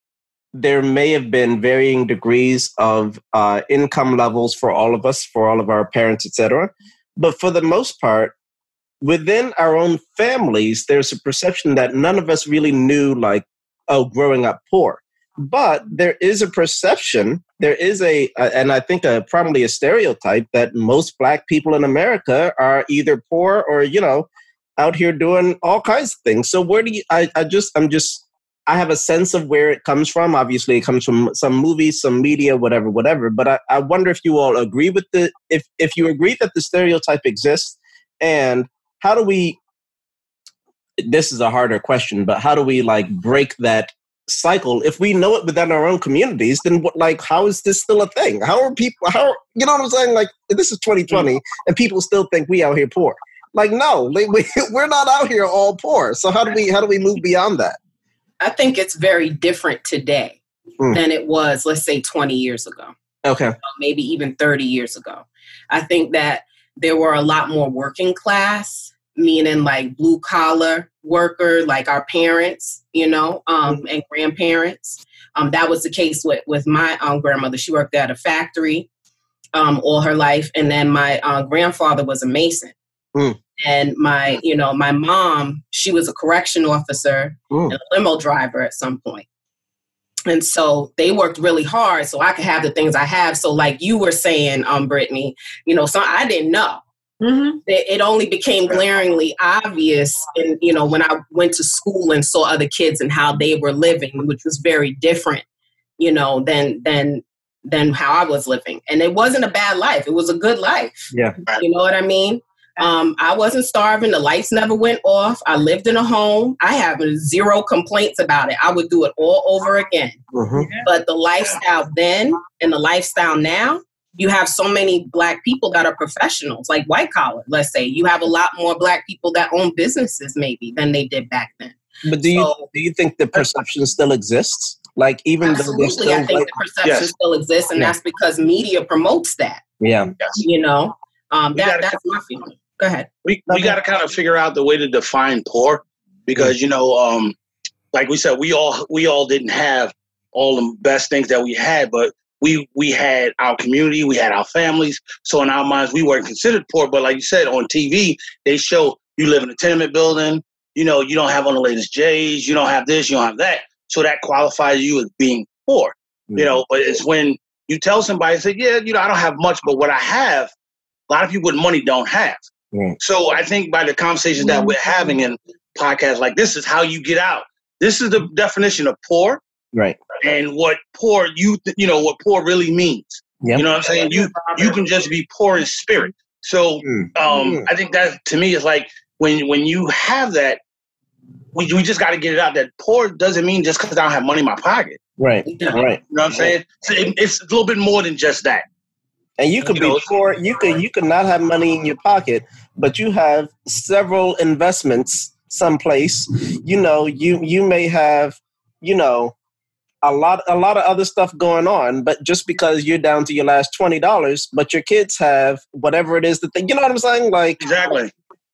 [0.54, 5.48] there may have been varying degrees of uh, income levels for all of us, for
[5.48, 6.70] all of our parents, etc.
[7.16, 8.32] But for the most part,
[9.00, 13.44] within our own families, there's a perception that none of us really knew, like,
[13.88, 15.00] oh, growing up poor.
[15.38, 20.48] But there is a perception, there is a, and I think a, probably a stereotype
[20.52, 24.28] that most black people in America are either poor or, you know,
[24.78, 26.50] out here doing all kinds of things.
[26.50, 28.26] So where do you, I, I just, I'm just,
[28.66, 30.34] I have a sense of where it comes from.
[30.34, 33.30] Obviously, it comes from some movies, some media, whatever, whatever.
[33.30, 36.50] But I, I wonder if you all agree with the, if, if you agree that
[36.54, 37.78] the stereotype exists
[38.20, 38.66] and
[39.00, 39.58] how do we
[41.06, 43.90] this is a harder question but how do we like break that
[44.28, 44.82] cycle?
[44.82, 48.02] If we know it within our own communities then what like how is this still
[48.02, 48.40] a thing?
[48.40, 50.14] How are people how you know what i'm saying?
[50.14, 51.40] Like this is 2020 mm.
[51.66, 53.16] and people still think we out here poor.
[53.54, 56.14] Like no like, we, we're not out here all poor.
[56.14, 57.78] So how do we how do we move beyond that?
[58.40, 60.40] I think it's very different today
[60.80, 60.94] mm.
[60.94, 62.94] than it was let's say 20 years ago.
[63.24, 63.52] Okay.
[63.80, 65.24] Maybe even 30 years ago.
[65.70, 66.42] I think that
[66.80, 72.84] there were a lot more working class, meaning like blue collar worker, like our parents,
[72.92, 73.86] you know, um, mm-hmm.
[73.88, 75.04] and grandparents.
[75.34, 77.58] Um, that was the case with with my um, grandmother.
[77.58, 78.90] She worked at a factory
[79.54, 82.72] um, all her life, and then my uh, grandfather was a mason.
[83.16, 83.40] Mm.
[83.66, 87.64] And my, you know, my mom, she was a correction officer mm.
[87.64, 89.26] and a limo driver at some point.
[90.26, 93.36] And so they worked really hard so I could have the things I have.
[93.36, 95.34] So, like you were saying, um, Brittany,
[95.66, 96.80] you know, so I didn't know.
[97.22, 97.58] Mm-hmm.
[97.66, 102.24] It, it, only became glaringly obvious, and you know, when I went to school and
[102.24, 105.42] saw other kids and how they were living, which was very different,
[105.98, 107.24] you know, than than
[107.64, 108.82] than how I was living.
[108.88, 111.10] And it wasn't a bad life; it was a good life.
[111.12, 112.40] Yeah, you know what I mean.
[112.78, 114.12] Um, I wasn't starving.
[114.12, 115.42] The lights never went off.
[115.46, 116.56] I lived in a home.
[116.60, 118.56] I have zero complaints about it.
[118.62, 120.12] I would do it all over again.
[120.32, 120.70] Mm-hmm.
[120.86, 123.80] But the lifestyle then and the lifestyle now,
[124.14, 127.84] you have so many black people that are professionals, like white collar, let's say.
[127.84, 131.54] You have a lot more black people that own businesses maybe than they did back
[131.58, 131.74] then.
[132.08, 134.80] But do you so, do you think the perception still exists?
[134.96, 137.10] Like even absolutely, though still I think the perception yes.
[137.10, 137.86] still exists, and yeah.
[137.86, 139.62] that's because media promotes that.
[139.80, 140.96] Yeah, you know,
[141.30, 142.58] um, that that's my feeling.
[142.78, 143.08] Go ahead.
[143.24, 145.84] We we got to kind of figure out the way to define poor
[146.26, 147.34] because you know, um,
[147.92, 149.92] like we said, we all we all didn't have
[150.32, 154.32] all the best things that we had, but we we had our community, we had
[154.32, 155.00] our families.
[155.24, 156.88] So in our minds, we weren't considered poor.
[156.88, 160.42] But like you said, on TV, they show you live in a tenement building.
[160.74, 162.46] You know, you don't have on the latest J's.
[162.46, 163.10] You don't have this.
[163.10, 163.62] You don't have that.
[163.88, 165.88] So that qualifies you as being poor.
[166.30, 166.38] Mm-hmm.
[166.38, 167.36] You know, but it's when
[167.66, 170.50] you tell somebody, say, yeah, you know, I don't have much, but what I have,
[171.10, 172.36] a lot of people with money don't have.
[172.74, 172.96] Mm.
[173.00, 175.36] So I think by the conversations that we're having in
[175.76, 177.44] podcasts like this is how you get out.
[177.80, 179.40] This is the definition of poor.
[179.72, 179.96] Right.
[180.24, 183.22] And what poor you th- you know what poor really means.
[183.42, 183.58] Yep.
[183.58, 184.10] You know what I'm saying?
[184.10, 186.14] You you can just be poor in spirit.
[186.40, 187.16] So mm.
[187.16, 187.64] um, mm.
[187.68, 190.60] I think that to me is like when when you have that,
[191.54, 192.54] we, we just got to get it out.
[192.54, 195.00] That poor doesn't mean just because I don't have money in my pocket.
[195.18, 195.46] Right.
[195.46, 196.02] You know, right.
[196.08, 196.64] You know what I'm saying?
[196.82, 198.64] So it, it's a little bit more than just that.
[199.38, 200.34] And you could you be know, poor.
[200.34, 202.44] You could you could not have money in your pocket,
[202.76, 206.28] but you have several investments someplace,
[206.64, 208.38] you know, you you may have,
[208.80, 209.36] you know,
[210.02, 213.34] a lot a lot of other stuff going on, but just because you're down to
[213.34, 216.82] your last twenty dollars, but your kids have whatever it is that they you know
[216.82, 217.30] what I'm saying?
[217.30, 218.10] Like exactly.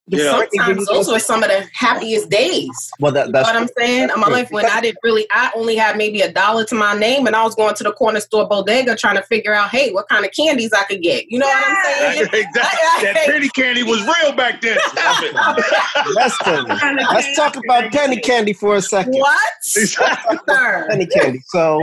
[0.06, 0.44] Yeah.
[0.52, 2.68] Sometimes those were some of the happiest days.
[3.00, 4.10] Well, that, that's you know what I'm saying.
[4.10, 6.94] In my life, when I didn't really, I only had maybe a dollar to my
[6.94, 9.92] name, and I was going to the corner store bodega trying to figure out, hey,
[9.92, 11.24] what kind of candies I could get.
[11.30, 12.20] You know what I'm saying?
[12.32, 13.04] exactly.
[13.04, 14.76] that penny candy was real back then.
[16.14, 19.14] Listen, let's talk about penny candy for a second.
[19.14, 19.52] What?
[20.90, 21.40] penny candy.
[21.46, 21.82] So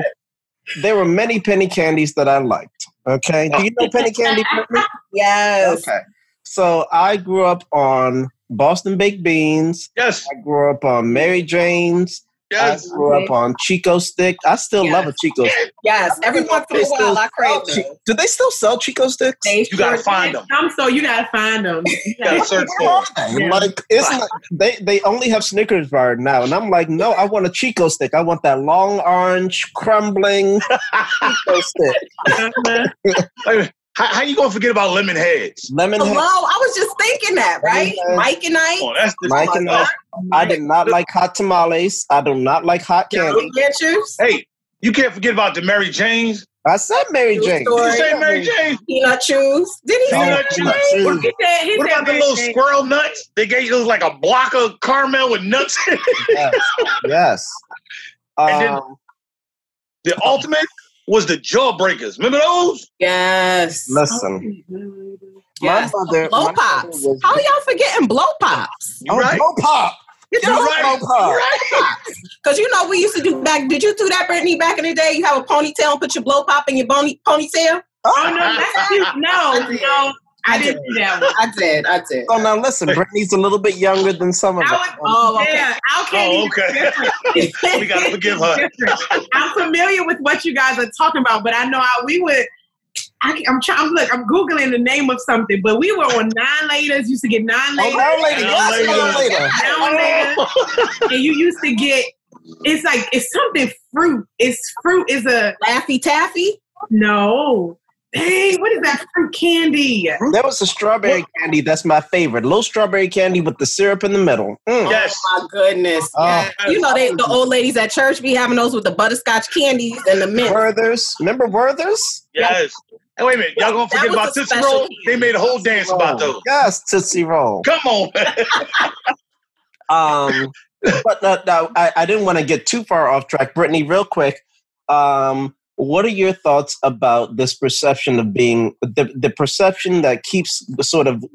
[0.82, 2.86] there were many penny candies that I liked.
[3.08, 4.44] Okay, do you know penny candy?
[5.14, 5.80] yes.
[5.80, 6.00] Okay.
[6.44, 9.90] So I grew up on Boston baked beans.
[9.96, 10.26] Yes.
[10.32, 12.26] I grew up on Mary Jane's.
[12.52, 12.92] Yes.
[12.92, 14.36] I grew up on Chick-O-Stick.
[14.46, 14.92] I still yes.
[14.94, 15.72] love a Chick-O-Stick.
[15.86, 17.96] Yes, every once in a while I crave them.
[18.06, 19.38] Do they still sell Chick-O-Sticks?
[19.46, 20.46] They you gotta find them.
[20.52, 21.86] I'm so you gotta find them.
[21.88, 23.50] You gotta search for them.
[23.50, 27.24] Like it's like they they only have Snickers bar now, and I'm like, no, I
[27.24, 28.14] want a Chick-O-Stick.
[28.14, 30.60] I want that long orange crumbling
[31.24, 31.96] Chick-O-Stick.
[33.94, 35.70] How, how you gonna forget about lemon heads?
[35.74, 36.24] Lemon Hello, heads.
[36.24, 37.94] I was just thinking that, right?
[38.16, 38.80] Mike and I.
[38.82, 39.88] Oh, that's Mike and Ike.
[40.32, 42.06] I did not like hot tamales.
[42.10, 43.52] I do not like hot candy.
[44.20, 44.46] Hey,
[44.82, 46.46] you can't forget about the Mary Janes.
[46.66, 47.66] I said Mary Jane.
[47.66, 48.78] Did you say Mary Jane?
[48.88, 49.82] Peanut chews.
[49.86, 51.06] Did he say peanut chews?
[51.06, 52.52] What, he said, he what about the little Jane.
[52.52, 53.32] squirrel nuts?
[53.36, 55.78] They gave you like a block of caramel with nuts.
[56.30, 56.54] yes.
[57.06, 57.52] yes.
[58.38, 58.98] And um,
[60.04, 60.68] then the ultimate
[61.08, 62.18] was the Jawbreakers.
[62.18, 62.90] Remember those?
[63.00, 63.90] Yes.
[63.90, 64.64] Listen.
[64.74, 65.92] Oh, yes.
[65.94, 67.06] My mother, blow my pops.
[67.06, 69.04] Was, How y'all forgetting blow pops?
[69.10, 69.38] Oh, you oh, right?
[69.38, 69.98] blow pop.
[70.32, 70.98] You know, right.
[71.00, 71.36] Blow pop.
[71.36, 71.96] right.
[72.44, 73.68] Because you know we used to do back.
[73.68, 74.56] Did you do that, Brittany?
[74.56, 76.88] Back in the day, you have a ponytail and put your blow pop in your
[76.88, 77.82] bony, ponytail.
[78.04, 78.14] Oh.
[78.16, 79.08] oh no, that's cute.
[79.18, 80.14] No, no,
[80.46, 81.34] I, didn't do that one.
[81.38, 81.86] I did.
[81.86, 82.26] I did.
[82.30, 84.90] So now listen, Brittany's a little bit younger than some of us.
[85.04, 85.54] Oh, okay.
[85.54, 85.78] Yeah,
[86.14, 86.92] oh, okay.
[87.80, 88.70] we gotta forgive her.
[89.34, 92.46] I'm familiar with what you guys are talking about, but I know how we would.
[93.22, 93.88] I, am trying.
[93.88, 97.08] To look, I'm googling the name of something, but we were on Now and Laters.
[97.08, 97.94] Used to get Now and Laters.
[97.94, 99.30] Oh, Now and Laters.
[99.30, 100.36] Yes, Now and Laters.
[100.38, 101.08] Oh.
[101.12, 102.06] And you used to get.
[102.64, 104.28] It's like it's something fruit.
[104.40, 105.10] It's fruit.
[105.10, 106.62] Is a laffy taffy.
[106.90, 107.78] No,
[108.14, 110.10] Dang, what is that fruit candy?
[110.34, 111.62] That was a strawberry candy.
[111.62, 112.44] That's my favorite.
[112.44, 114.58] Little strawberry candy with the syrup in the middle.
[114.68, 114.90] Mm.
[114.90, 115.18] Yes.
[115.28, 116.10] Oh my goodness.
[116.18, 116.54] Yes.
[116.68, 120.02] You know, they, the old ladies at church be having those with the butterscotch candies
[120.10, 120.54] and the mint.
[120.54, 121.16] Werther's.
[121.20, 122.28] Remember Werther's?
[122.34, 122.74] Yes.
[123.18, 123.54] Hey, wait a minute.
[123.58, 124.80] Y'all gonna forget about Tootsie Roll?
[124.80, 124.98] Candy.
[125.06, 125.98] They made a whole dance roll.
[125.98, 126.42] about those.
[126.46, 127.62] Yes, Tootsie Roll.
[127.64, 128.12] Come on.
[129.90, 133.56] um, but no, no I, I didn't want to get too far off track.
[133.56, 134.42] Brittany, real quick.
[134.90, 140.64] Um, what are your thoughts about this perception of being the, the perception that keeps
[140.82, 141.26] sort of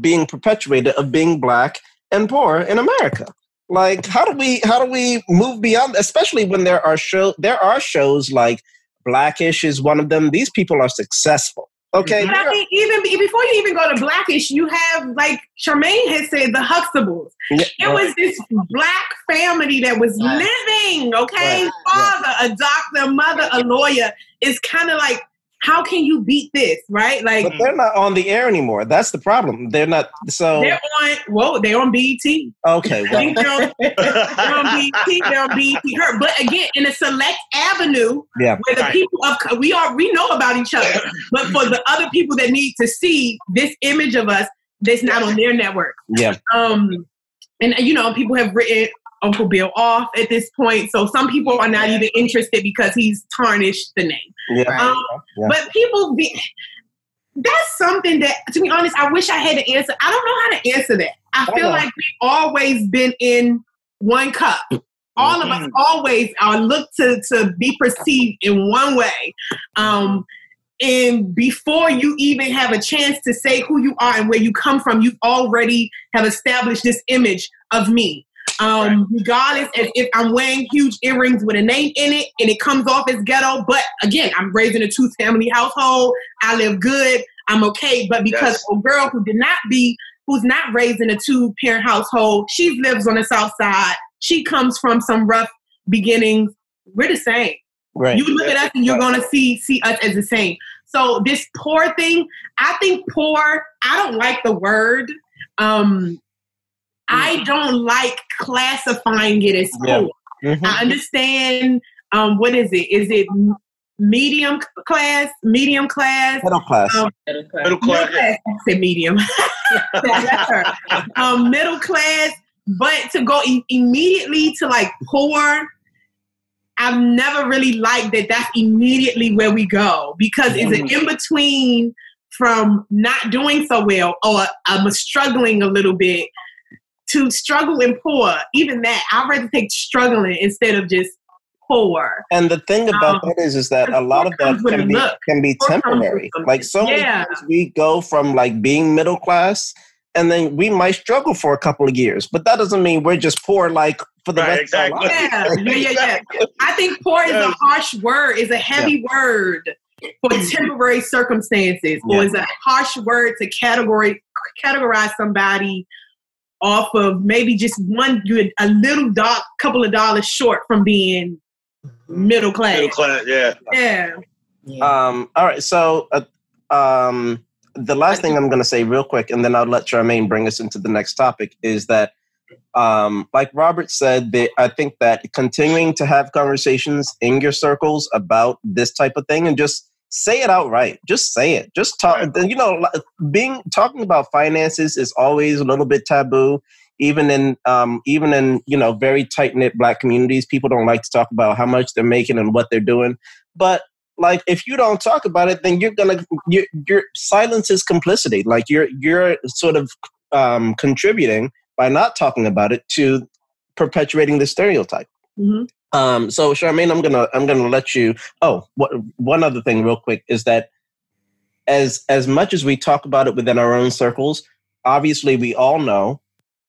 [0.00, 1.78] being perpetuated of being black
[2.10, 3.26] and poor in America?
[3.68, 5.94] Like, how do we how do we move beyond?
[5.96, 8.62] Especially when there are show there are shows like
[9.04, 10.30] Blackish is one of them.
[10.30, 11.68] These people are successful.
[11.94, 12.24] Okay.
[12.24, 16.28] But I mean, even before you even go to Blackish, you have like Charmaine had
[16.30, 17.32] said, the Huxtables.
[17.50, 18.06] Yeah, it right.
[18.06, 20.38] was this black family that was right.
[20.38, 21.14] living.
[21.14, 21.72] Okay, right.
[21.92, 24.12] father, a doctor, mother, a lawyer.
[24.40, 25.20] It's kind of like
[25.62, 27.22] how can you beat this, right?
[27.22, 28.84] Like, but they're not on the air anymore.
[28.84, 29.70] That's the problem.
[29.70, 30.10] They're not.
[30.28, 31.16] So they're on.
[31.28, 32.18] Whoa, they're on BET.
[32.66, 33.34] Okay, well.
[33.34, 35.20] they're, on, they're on BET.
[35.30, 35.82] They're on BET.
[35.96, 38.58] Her, but again, in a select avenue, yeah.
[38.66, 42.10] where the people of we are we know about each other, but for the other
[42.10, 44.48] people that need to see this image of us,
[44.80, 45.94] that's not on their network.
[46.08, 46.36] Yeah.
[46.52, 47.06] Um,
[47.60, 48.88] and you know, people have written
[49.22, 50.90] Uncle Bill off at this point.
[50.90, 54.34] So some people are not even interested because he's tarnished the name.
[54.50, 54.78] Yeah.
[54.80, 55.02] Um,
[55.36, 55.48] yeah.
[55.48, 56.40] But people be
[57.34, 59.94] that's something that to be honest, I wish I had an answer.
[60.00, 61.12] I don't know how to answer that.
[61.32, 63.64] I feel like we've always been in
[63.98, 64.60] one cup.
[65.16, 65.42] All mm-hmm.
[65.42, 65.76] of us mm-hmm.
[65.76, 69.34] always are looked to to be perceived in one way.
[69.76, 70.26] Um,
[70.80, 74.52] and before you even have a chance to say who you are and where you
[74.52, 78.26] come from, you already have established this image of me.
[78.60, 82.60] Um, regardless if, if I'm wearing huge earrings with a name in it and it
[82.60, 86.14] comes off as ghetto, but again, I'm raised in a two family household.
[86.42, 87.22] I live good.
[87.48, 88.06] I'm okay.
[88.08, 88.64] But because yes.
[88.70, 89.96] a girl who did not be,
[90.26, 93.94] who's not raised in a two parent household, she lives on the south side.
[94.20, 95.50] She comes from some rough
[95.88, 96.52] beginnings.
[96.94, 97.54] We're the same.
[97.94, 98.16] Right.
[98.16, 100.56] You look at us and you're gonna see see us as the same.
[100.86, 102.26] So this poor thing,
[102.58, 103.64] I think poor.
[103.84, 105.10] I don't like the word.
[105.58, 106.20] Um,
[107.08, 107.44] I mm-hmm.
[107.44, 110.10] don't like classifying it as poor.
[110.42, 110.54] Yeah.
[110.54, 110.64] Mm-hmm.
[110.64, 111.80] I understand.
[112.12, 112.90] Um, what is it?
[112.90, 113.26] Is it
[113.98, 115.30] medium class?
[115.42, 116.42] Medium class?
[116.42, 116.94] Middle class.
[116.96, 117.64] Um, middle class.
[117.64, 118.10] Middle class.
[118.12, 118.38] I
[118.68, 119.18] said medium.
[121.16, 122.32] um, middle class.
[122.78, 125.68] but to go e- immediately to like poor,
[126.78, 128.28] I've never really liked that.
[128.28, 131.94] That's immediately where we go because it's an in between
[132.30, 136.28] from not doing so well or I'm struggling a little bit
[137.12, 138.34] to struggle and poor.
[138.54, 141.10] Even that, I'd rather take struggling instead of just
[141.68, 142.24] poor.
[142.30, 144.98] And the thing about um, that is, is that a lot of that can be
[145.28, 146.30] can be temporary.
[146.46, 147.24] Like so many yeah.
[147.24, 149.72] times we go from like being middle class
[150.14, 152.26] and then we might struggle for a couple of years.
[152.26, 155.06] But that doesn't mean we're just poor like for the right, rest exactly.
[155.06, 155.64] of our life.
[155.66, 156.44] Yeah, yeah, yeah, yeah.
[156.60, 159.14] I think poor is a harsh word, is a heavy yeah.
[159.14, 159.74] word
[160.20, 162.18] for temporary circumstances, yeah.
[162.18, 164.22] or is a harsh word to category
[164.62, 165.86] categorize somebody
[166.62, 171.40] off of maybe just one good, a little dark couple of dollars short from being
[172.08, 172.76] middle class.
[172.76, 173.54] Middle class, yeah.
[173.72, 174.10] Yeah.
[174.80, 176.22] Um, all right, so uh,
[176.72, 177.44] um,
[177.74, 180.46] the last thing I'm going to say real quick, and then I'll let Charmaine bring
[180.46, 182.12] us into the next topic, is that,
[182.74, 188.08] um, like Robert said, that I think that continuing to have conversations in your circles
[188.14, 191.00] about this type of thing and just say it outright.
[191.08, 191.72] Just say it.
[191.74, 192.18] Just talk.
[192.18, 192.48] Right.
[192.48, 192.86] You know,
[193.30, 196.62] being talking about finances is always a little bit taboo.
[197.00, 201.02] Even in um, even in you know very tight knit black communities, people don't like
[201.02, 203.16] to talk about how much they're making and what they're doing.
[203.56, 203.82] But
[204.18, 208.42] like if you don't talk about it then you're gonna your, your silence is complicity
[208.44, 209.90] like you're you're sort of
[210.32, 213.26] um, contributing by not talking about it to
[213.74, 215.08] perpetuating the stereotype
[215.38, 215.64] mm-hmm.
[215.92, 219.96] Um, so charmaine i'm gonna i'm gonna let you oh what, one other thing real
[219.96, 220.70] quick is that
[221.66, 224.42] as as much as we talk about it within our own circles
[224.84, 226.20] obviously we all know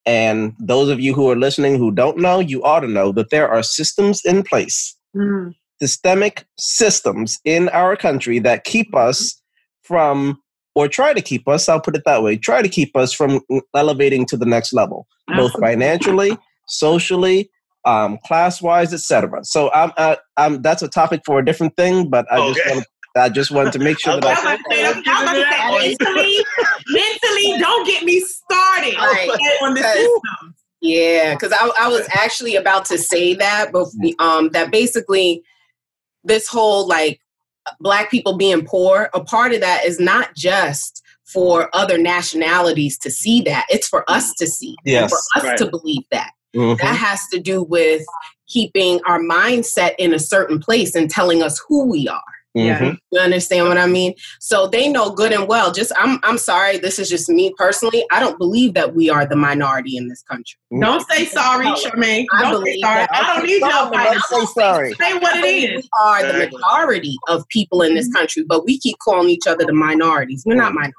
[0.06, 3.30] and those of you who are listening who don't know you ought to know that
[3.30, 5.54] there are systems in place mm.
[5.82, 9.42] systemic systems in our country that keep us
[9.82, 10.40] from
[10.76, 13.42] or try to keep us i'll put it that way try to keep us from
[13.76, 17.50] elevating to the next level both financially socially
[17.86, 22.10] um, class wise etc so I'm, uh, I'm that's a topic for a different thing
[22.10, 22.54] but i okay.
[22.54, 26.38] just want I just wanted to make sure that I, I, mentally,
[26.88, 29.30] mentally, don't get me started right.
[29.62, 30.56] on the system.
[30.82, 33.88] Yeah, because I, I was actually about to say that, but
[34.20, 35.44] um, that basically
[36.24, 37.22] this whole like
[37.80, 43.12] black people being poor, a part of that is not just for other nationalities to
[43.12, 43.66] see that.
[43.70, 44.76] It's for us to see.
[44.86, 45.12] Yes.
[45.12, 45.58] for us right.
[45.58, 46.32] to believe that.
[46.56, 46.86] Mm-hmm.
[46.86, 48.06] That has to do with
[48.48, 52.22] keeping our mindset in a certain place and telling us who we are.
[52.56, 52.96] Mm-hmm.
[53.12, 54.14] You understand what I mean?
[54.40, 55.72] So they know good and well.
[55.72, 58.06] Just I'm I'm sorry, this is just me personally.
[58.12, 60.60] I don't believe that we are the minority in this country.
[60.80, 62.26] Don't say sorry, Charmaine.
[62.32, 63.00] I don't say sorry.
[63.02, 63.10] That.
[63.12, 64.30] I don't need your advice.
[64.30, 64.94] Say sorry.
[64.94, 65.84] Say what it is.
[65.84, 68.18] We are the majority of people in this mm-hmm.
[68.18, 70.44] country, but we keep calling each other the minorities.
[70.46, 70.94] We're not minorities.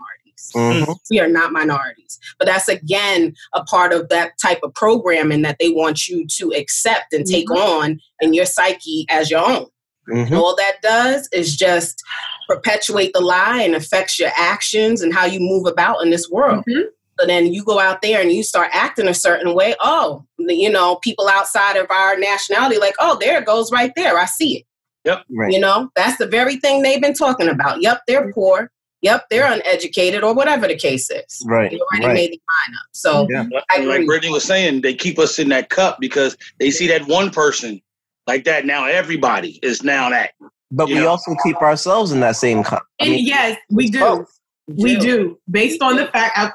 [0.53, 0.93] Mm-hmm.
[1.11, 2.19] We are not minorities.
[2.39, 6.53] But that's again a part of that type of programming that they want you to
[6.53, 7.85] accept and take mm-hmm.
[7.85, 9.67] on in your psyche as your own.
[10.09, 10.35] Mm-hmm.
[10.35, 12.03] All that does is just
[12.49, 16.65] perpetuate the lie and affects your actions and how you move about in this world.
[16.69, 16.89] Mm-hmm.
[17.19, 19.75] So then you go out there and you start acting a certain way.
[19.81, 24.19] Oh, you know, people outside of our nationality, like, oh, there it goes right there.
[24.19, 24.65] I see it.
[25.05, 25.25] Yep.
[25.31, 25.53] Right.
[25.53, 27.83] You know, that's the very thing they've been talking about.
[27.83, 28.33] Yep, they're mm-hmm.
[28.33, 28.71] poor.
[29.05, 31.43] Yep, they're uneducated or whatever the case is.
[31.45, 31.71] Right.
[31.71, 32.15] They already right.
[32.15, 32.87] made the mind up.
[32.93, 33.45] So, yeah.
[33.87, 37.31] like Brittany was saying, they keep us in that cup because they see that one
[37.31, 37.83] person
[38.27, 38.65] like that.
[38.65, 40.31] Now everybody is now that.
[40.71, 41.09] But we know?
[41.09, 42.65] also keep ourselves in that same.
[42.65, 44.03] Co- I mean, yes, we do.
[44.03, 44.27] Oh,
[44.69, 45.39] we do.
[45.51, 46.51] Based on the fact, I,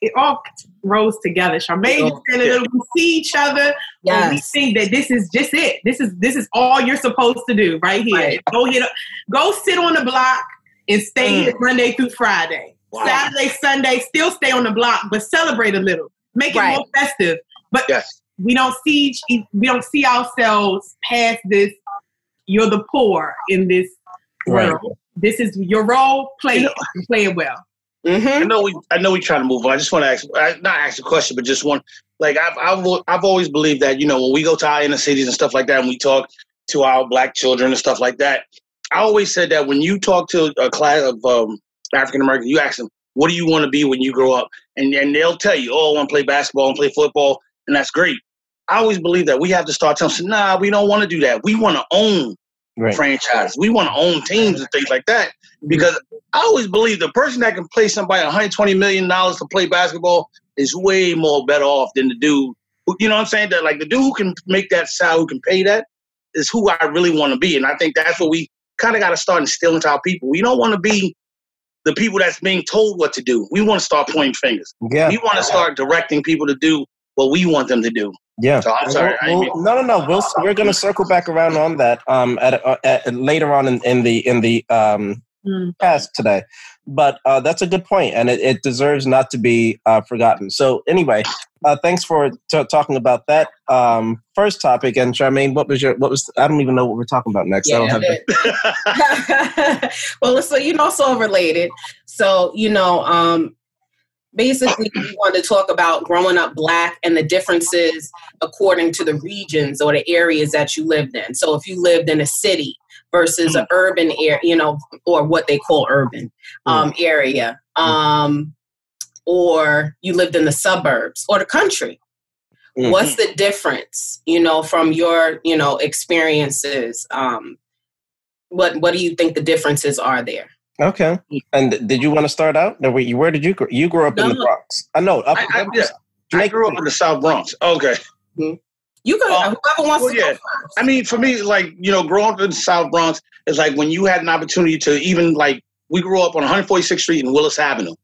[0.00, 0.44] it all
[0.84, 1.56] rolls together.
[1.56, 2.62] Charmaine oh, yeah.
[2.72, 3.74] we see each other.
[4.04, 4.30] Yes.
[4.30, 5.80] we see that this is just it.
[5.84, 8.16] This is this is all you're supposed to do right here.
[8.16, 8.40] Right.
[8.52, 8.84] Go hit.
[9.32, 10.44] Go sit on the block
[10.90, 11.42] and stay mm.
[11.44, 12.74] here Monday through Friday.
[12.92, 13.06] Wow.
[13.06, 16.10] Saturday, Sunday, still stay on the block, but celebrate a little.
[16.34, 16.76] Make it right.
[16.76, 17.38] more festive.
[17.72, 19.14] But yes we don't see
[19.52, 21.72] we don't see ourselves past this.
[22.46, 23.88] You're the poor in this
[24.46, 24.72] right.
[24.72, 24.98] world.
[25.16, 26.30] This is your role.
[26.40, 26.72] Play it.
[27.06, 27.64] Play it well.
[28.06, 28.42] Mm-hmm.
[28.42, 28.74] I know we.
[28.90, 29.72] I know we trying to move on.
[29.72, 30.26] I just want to ask,
[30.62, 31.82] not ask a question, but just one.
[32.18, 34.96] Like I've, I've, I've always believed that you know when we go to our inner
[34.96, 36.30] cities and stuff like that, and we talk
[36.68, 38.44] to our black children and stuff like that.
[38.92, 41.58] I always said that when you talk to a class of um,
[41.94, 44.48] African Americans, you ask them, "What do you want to be when you grow up?"
[44.76, 47.76] And and they'll tell you, "Oh, I want to play basketball and play football," and
[47.76, 48.18] that's great.
[48.68, 51.08] I always believe that we have to start telling them, nah, we don't want to
[51.08, 51.42] do that.
[51.42, 52.36] We want to own
[52.76, 52.94] right.
[52.94, 53.56] franchises.
[53.58, 55.32] We want to own teams and things like that.
[55.66, 56.00] Because
[56.32, 60.72] I always believe the person that can play somebody $120 million to play basketball is
[60.72, 62.54] way more better off than the dude
[62.86, 63.50] who, you know what I'm saying?
[63.50, 65.86] That like the dude who can make that salary, who can pay that,
[66.34, 67.56] is who I really want to be.
[67.56, 68.48] And I think that's what we
[68.80, 70.28] kind of got to start instilling into our people.
[70.28, 71.14] We don't want to be
[71.84, 73.48] the people that's being told what to do.
[73.50, 74.74] We want to start pointing fingers.
[74.90, 75.08] Yeah.
[75.08, 78.12] We want to start directing people to do what we want them to do.
[78.38, 78.60] Yeah.
[78.60, 79.14] So I'm sorry.
[79.22, 80.06] We'll, we'll, no, no, no.
[80.06, 83.66] We'll, we're going to circle back around on that um, at, uh, at, later on
[83.66, 85.72] in, in the in the um, mm.
[85.78, 86.42] past today.
[86.92, 90.50] But uh, that's a good point, and it, it deserves not to be uh, forgotten.
[90.50, 91.22] So anyway,
[91.64, 94.96] uh, thanks for t- talking about that um, first topic.
[94.96, 96.28] And Charmaine, what was your what was?
[96.36, 97.70] I don't even know what we're talking about next.
[97.70, 97.78] Yeah,
[100.22, 101.70] well, so you know, so related.
[102.06, 103.54] So you know, um,
[104.34, 108.10] basically we want to talk about growing up black and the differences
[108.40, 112.08] according to the regions or the areas that you lived in so if you lived
[112.08, 112.76] in a city
[113.12, 116.30] versus an urban area you know or what they call urban
[116.66, 118.54] um, area um,
[119.26, 122.00] or you lived in the suburbs or the country
[122.78, 122.90] mm-hmm.
[122.90, 127.58] what's the difference you know from your you know experiences um,
[128.48, 130.48] what what do you think the differences are there
[130.80, 131.18] Okay.
[131.52, 132.80] And did you want to start out?
[132.80, 133.66] No, where did you grow?
[133.70, 134.88] You grew up no, in the Bronx.
[134.94, 135.20] I know.
[135.20, 135.84] Up, I, I, yeah,
[136.32, 137.54] I grew up in the South Bronx.
[137.60, 137.94] Okay.
[138.38, 138.54] Mm-hmm.
[139.04, 140.36] You can uh, whoever wants well, to yeah.
[140.76, 143.76] I mean, for me, like you know, growing up in the South Bronx is like
[143.76, 147.32] when you had an opportunity to even like we grew up on 146th Street and
[147.32, 147.94] Willis Avenue,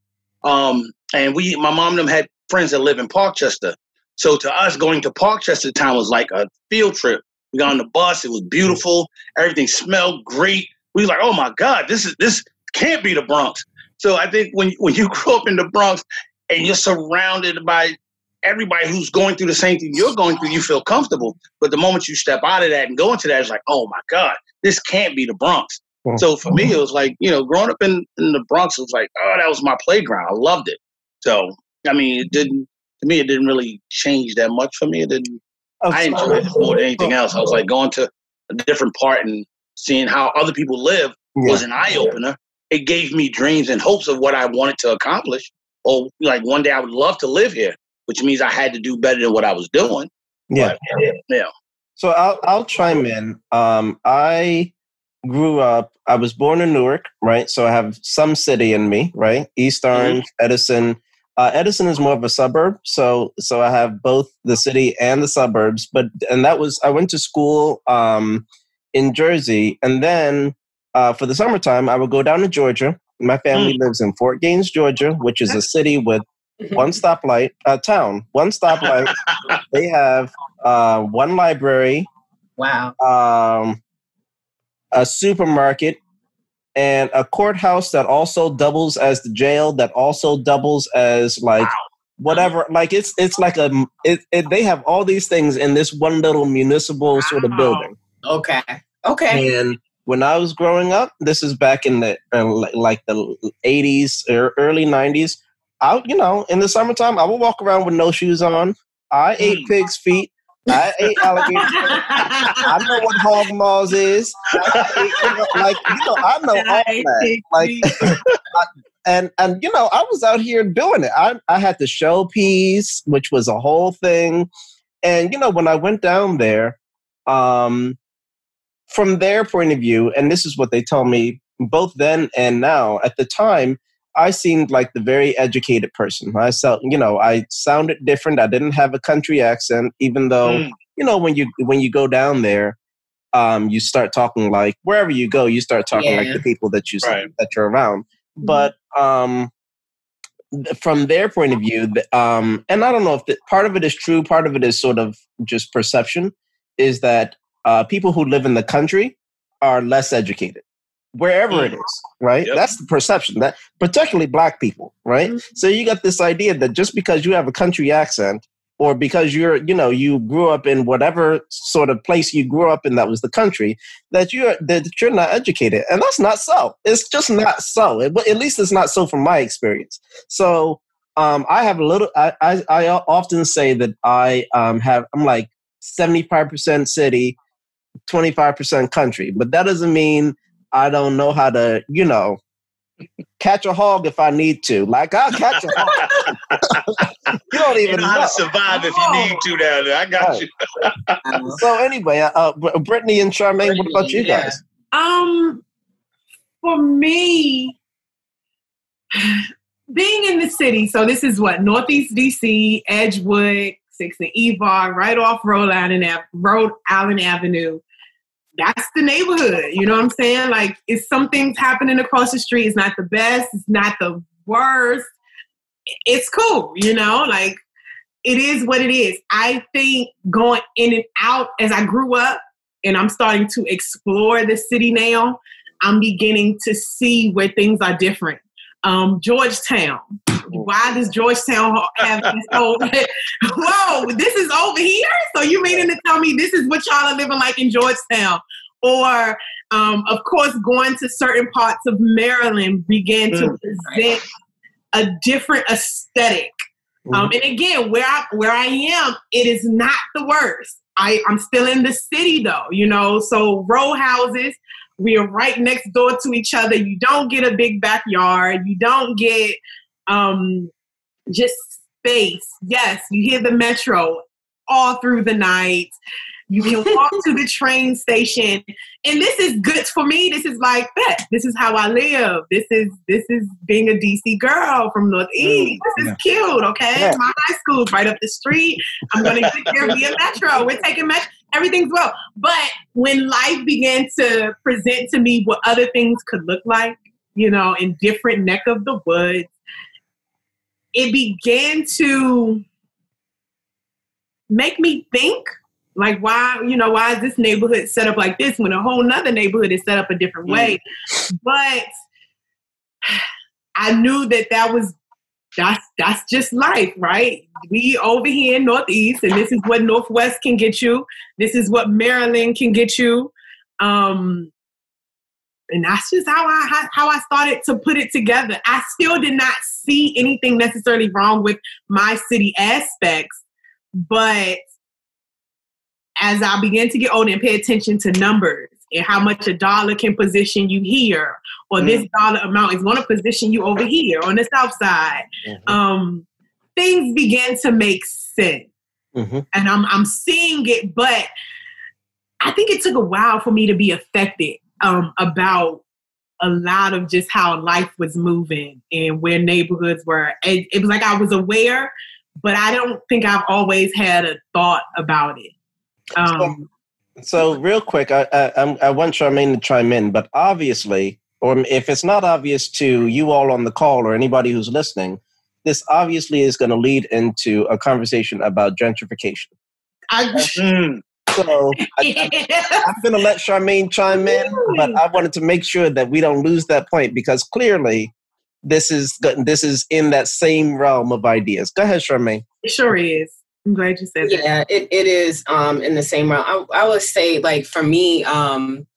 [0.43, 3.75] um, and we my mom and them had friends that live in Parkchester.
[4.15, 7.21] So to us, going to Parkchester town was like a field trip.
[7.53, 9.09] We got on the bus; it was beautiful.
[9.37, 10.67] Everything smelled great.
[10.95, 12.43] We was like, "Oh my God, this is this
[12.73, 13.63] can't be the Bronx.
[13.97, 16.03] So I think when when you grow up in the Bronx
[16.49, 17.95] and you're surrounded by
[18.43, 21.37] everybody who's going through the same thing you're going through, you feel comfortable.
[21.59, 23.87] But the moment you step out of that and go into that, it's like, oh
[23.87, 25.79] my God, this can't be the Bronx.
[26.05, 26.17] Mm-hmm.
[26.17, 28.91] So for me, it was like, you know, growing up in, in the Bronx, was
[28.93, 30.27] like, oh, that was my playground.
[30.29, 30.77] I loved it.
[31.21, 31.55] So,
[31.87, 32.67] I mean, it didn't,
[33.01, 35.01] to me, it didn't really change that much for me.
[35.01, 35.41] It didn't,
[35.83, 37.35] oh, I enjoyed it more than anything else.
[37.35, 38.09] I was like going to
[38.49, 41.51] a different part and seeing how other people live yeah.
[41.51, 42.37] was an eye opener
[42.69, 45.51] it gave me dreams and hopes of what I wanted to accomplish.
[45.83, 47.75] Or like one day I would love to live here,
[48.07, 50.09] which means I had to do better than what I was doing.
[50.49, 50.75] Yeah.
[50.97, 51.43] But, yeah.
[51.95, 53.39] So I'll I'll chime in.
[53.51, 54.73] Um, I
[55.27, 55.93] grew up.
[56.07, 57.49] I was born in Newark, right?
[57.49, 59.47] So I have some city in me, right?
[59.55, 60.01] East mm-hmm.
[60.01, 60.45] Orange, mm-hmm.
[60.45, 60.95] Edison.
[61.37, 65.21] Uh, Edison is more of a suburb, so so I have both the city and
[65.21, 65.87] the suburbs.
[65.91, 68.47] But and that was I went to school um,
[68.93, 70.55] in Jersey, and then
[70.93, 72.99] uh, for the summertime, I would go down to Georgia.
[73.19, 73.79] My family mm.
[73.79, 76.21] lives in Fort Gaines, Georgia, which is a city with
[76.71, 79.11] one stoplight, a uh, town, one stoplight.
[79.73, 80.33] they have
[80.63, 82.05] uh, one library.
[82.55, 82.95] Wow.
[83.01, 83.83] Um,
[84.91, 85.97] a supermarket
[86.75, 91.75] and a courthouse that also doubles as the jail that also doubles as like wow.
[92.17, 95.91] whatever like it's it's like a it, it, they have all these things in this
[95.91, 97.19] one little municipal wow.
[97.21, 98.61] sort of building okay
[99.05, 99.77] okay and
[100.07, 103.35] when I was growing up, this is back in the uh, like the
[103.65, 105.37] 80s or early 90s.
[105.81, 108.75] I, you know, in the summertime, I would walk around with no shoes on.
[109.11, 109.67] I ate mm.
[109.67, 110.31] pig's feet.
[110.69, 111.59] I ate alligator.
[111.59, 114.33] I know what hog maws is.
[114.53, 117.41] Ate, you know, like you know, I know all that.
[117.51, 118.67] Like,
[119.05, 121.11] and and you know, I was out here doing it.
[121.15, 124.49] I I had the show piece, which was a whole thing.
[125.03, 126.77] And you know, when I went down there,
[127.27, 127.97] um,
[128.87, 132.61] from their point of view, and this is what they tell me both then and
[132.61, 133.79] now, at the time,
[134.17, 136.35] I seemed like the very educated person.
[136.35, 138.39] I felt, you know, I sounded different.
[138.39, 140.71] I didn't have a country accent, even though, mm.
[140.97, 142.77] you know, when you when you go down there,
[143.33, 146.21] um, you start talking like wherever you go, you start talking yeah.
[146.21, 147.29] like the people that you right.
[147.37, 148.03] that you're around.
[148.03, 148.45] Mm-hmm.
[148.45, 149.49] But um,
[150.81, 153.83] from their point of view, um, and I don't know if the, part of it
[153.83, 156.33] is true, part of it is sort of just perception,
[156.79, 159.15] is that uh, people who live in the country
[159.61, 160.63] are less educated
[161.17, 161.79] wherever it mm.
[162.21, 162.55] right yep.
[162.55, 165.55] that's the perception that particularly black people right mm-hmm.
[165.55, 168.47] so you got this idea that just because you have a country accent
[168.79, 172.69] or because you're you know you grew up in whatever sort of place you grew
[172.69, 173.77] up in that was the country
[174.11, 178.15] that you're that you're not educated and that's not so it's just not so it,
[178.27, 179.99] at least it's not so from my experience
[180.29, 180.79] so
[181.15, 185.25] um, i have a little I, I, I often say that i um, have i'm
[185.25, 185.49] like
[185.99, 187.37] 75% city
[188.09, 189.31] 25% country.
[189.31, 190.35] But that doesn't mean
[190.71, 192.37] I don't know how to, you know,
[193.39, 194.85] catch a hog if I need to.
[194.85, 197.09] Like I'll catch a hog.
[197.53, 199.97] you don't even you know, know, how to survive if you need to down there.
[199.97, 200.41] I got right.
[201.41, 201.57] you.
[201.59, 204.63] so anyway, uh, uh Brittany and Charmaine, what about you guys?
[204.91, 205.63] Um,
[206.61, 207.79] for me,
[209.93, 215.17] being in the city, so this is what Northeast DC, Edgewood, Six and Evar, right
[215.17, 217.79] off Rhode Island, Rhode Island Avenue
[218.57, 219.65] that's the neighborhood.
[219.73, 220.49] You know what I'm saying?
[220.49, 225.05] Like, if something's happening across the street, it's not the best, it's not the worst.
[226.05, 227.25] It's cool, you know.
[227.27, 227.55] Like,
[228.23, 229.17] it is what it is.
[229.31, 232.41] I think going in and out as I grew up
[232.83, 235.39] and I'm starting to explore the city now,
[235.81, 238.39] I'm beginning to see where things are different.
[238.83, 239.99] Um, Georgetown.
[240.49, 242.77] Why does Georgetown have this whole?
[243.55, 245.07] Whoa, this is over here.
[245.35, 248.39] So you meaning to tell me this is what y'all are living like in Georgetown?
[248.83, 249.37] Or,
[249.71, 253.59] um, of course, going to certain parts of Maryland began to mm.
[253.59, 254.23] present
[254.93, 256.51] a different aesthetic.
[257.13, 260.81] Um, and again, where I where I am, it is not the worst.
[260.97, 263.19] I, I'm still in the city though, you know.
[263.19, 264.55] So row houses,
[264.97, 266.75] we are right next door to each other.
[266.75, 268.61] You don't get a big backyard.
[268.65, 269.55] You don't get
[270.07, 270.69] um,
[271.31, 271.55] just
[272.05, 272.47] space.
[272.61, 274.21] Yes, you hear the metro
[274.67, 275.89] all through the night.
[276.49, 278.63] You can walk to the train station,
[279.05, 280.29] and this is good for me.
[280.29, 281.25] This is like that.
[281.31, 282.43] This is how I live.
[282.49, 285.81] This is this is being a DC girl from Northeast.
[285.97, 286.15] This is yeah.
[286.15, 286.63] cute.
[286.63, 287.13] Okay, yeah.
[287.17, 288.77] my high school's right up the street.
[289.13, 290.65] I'm gonna get there via metro.
[290.65, 291.29] We're taking metro.
[291.53, 292.13] Everything's well.
[292.35, 296.97] But when life began to present to me what other things could look like,
[297.35, 299.47] you know, in different neck of the woods,
[300.97, 302.65] it began to
[304.49, 305.47] make me think
[305.95, 309.03] like why you know why is this neighborhood set up like this when a whole
[309.03, 310.79] nother neighborhood is set up a different way?
[311.11, 311.39] Mm.
[311.43, 311.85] but
[313.75, 314.93] i knew that that was
[315.55, 317.47] that's that's just life right?
[317.71, 321.05] We over here in northeast and this is what northwest can get you.
[321.39, 323.31] This is what maryland can get you.
[323.79, 324.51] Um
[325.69, 328.59] and that's just how I how I started to put it together.
[328.65, 331.57] I still did not see anything necessarily wrong with
[331.89, 333.43] my city aspects,
[333.93, 334.59] but
[336.19, 339.53] as I began to get older and pay attention to numbers and how much a
[339.53, 341.37] dollar can position you here,
[341.69, 341.87] or mm.
[341.87, 345.73] this dollar amount is going to position you over here on the south side, mm-hmm.
[345.73, 346.27] um,
[346.75, 348.65] things began to make sense.
[349.15, 349.39] Mm-hmm.
[349.53, 351.27] And I'm I'm seeing it, but
[352.39, 355.83] I think it took a while for me to be affected um, about
[356.41, 360.33] a lot of just how life was moving and where neighborhoods were.
[360.43, 361.91] It, it was like I was aware,
[362.41, 365.51] but I don't think I've always had a thought about it.
[366.15, 366.69] Um,
[367.21, 371.57] so, so, real quick, I, I, I want Charmaine to chime in, but obviously, or
[371.57, 375.19] if it's not obvious to you all on the call or anybody who's listening,
[375.65, 379.47] this obviously is going to lead into a conversation about gentrification.
[380.09, 381.01] I, mm.
[381.37, 382.41] So I,
[382.87, 386.19] am going to let Charmaine chime in, but I wanted to make sure that we
[386.19, 388.13] don't lose that point because clearly
[388.63, 391.71] this is this is in that same realm of ideas.
[391.71, 392.43] Go ahead, Charmaine.
[392.63, 393.31] It sure is.
[393.67, 394.67] I'm glad you said yeah, that.
[394.69, 396.43] Yeah, it, it is um, in the same realm.
[396.47, 398.87] I, I would say, like, for me, um,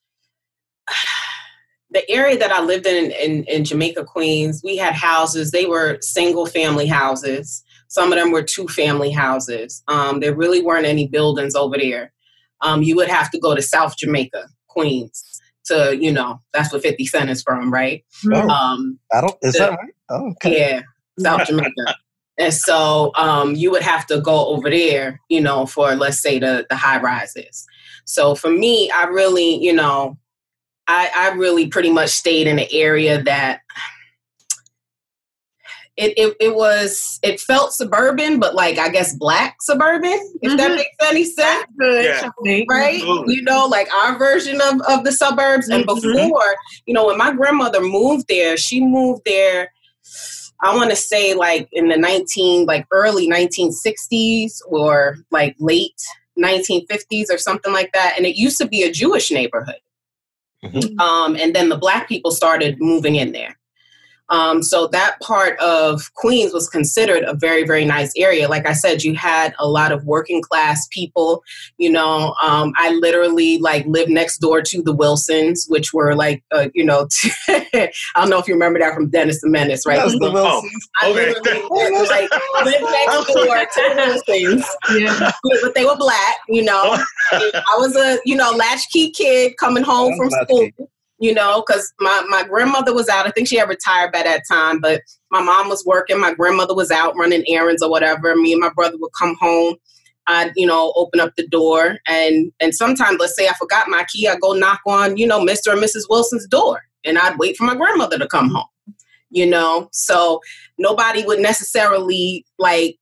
[1.91, 5.51] the area that I lived in, in, in Jamaica, Queens, we had houses.
[5.51, 7.64] They were single family houses.
[7.88, 9.82] Some of them were two family houses.
[9.88, 12.12] Um, there really weren't any buildings over there.
[12.63, 16.81] Um, you would have to go to South Jamaica, Queens, to you know that's where
[16.81, 18.05] Fifty Cent is from, right?
[18.33, 19.37] Oh, um, I don't.
[19.43, 19.95] Is the, that right?
[20.11, 20.59] Oh, okay.
[20.59, 20.83] Yeah,
[21.19, 21.97] South Jamaica.
[22.39, 26.39] And so um, you would have to go over there, you know, for let's say
[26.39, 27.67] the the high rises.
[28.07, 30.17] So for me, I really, you know,
[30.89, 33.61] I, I really pretty much stayed in an area that
[36.01, 40.57] it, it, it was it felt suburban, but like I guess black suburban, if mm-hmm.
[40.57, 41.66] that makes any sense.
[41.80, 42.30] Yeah.
[42.68, 42.96] Right?
[42.96, 43.34] Absolutely.
[43.34, 45.68] You know, like our version of, of the suburbs.
[45.68, 45.74] Mm-hmm.
[45.74, 49.70] And before, you know, when my grandmother moved there, she moved there
[50.62, 56.01] I want to say like in the 19 like early 1960s or like late
[56.38, 59.80] 1950s or something like that and it used to be a Jewish neighborhood.
[60.64, 61.01] Mm-hmm.
[61.01, 63.59] Um, and then the black people started moving in there.
[64.31, 68.49] Um, so that part of Queens was considered a very, very nice area.
[68.49, 71.43] Like I said, you had a lot of working class people.
[71.78, 76.43] You know, um, I literally like lived next door to the Wilsons, which were like,
[76.53, 77.09] uh, you know,
[77.49, 80.01] I don't know if you remember that from Dennis the Menace, right?
[80.01, 80.89] the oh, Wilsons.
[81.03, 81.62] I okay.
[81.70, 82.31] literally like
[82.64, 84.64] lived next door to the Wilsons.
[84.91, 85.31] Yeah,
[85.62, 86.37] but they were black.
[86.49, 86.97] You know,
[87.33, 90.68] I was a you know latchkey kid coming home from school
[91.21, 93.27] you know, because my, my grandmother was out.
[93.27, 96.18] I think she had retired by that time, but my mom was working.
[96.18, 98.35] My grandmother was out running errands or whatever.
[98.35, 99.77] Me and my brother would come home.
[100.27, 101.99] I'd, you know, open up the door.
[102.07, 105.45] And, and sometimes, let's say I forgot my key, I'd go knock on, you know,
[105.45, 105.73] Mr.
[105.73, 106.05] and Mrs.
[106.09, 106.83] Wilson's door.
[107.05, 108.95] And I'd wait for my grandmother to come home,
[109.31, 109.89] you know?
[109.93, 110.41] So
[110.79, 112.99] nobody would necessarily like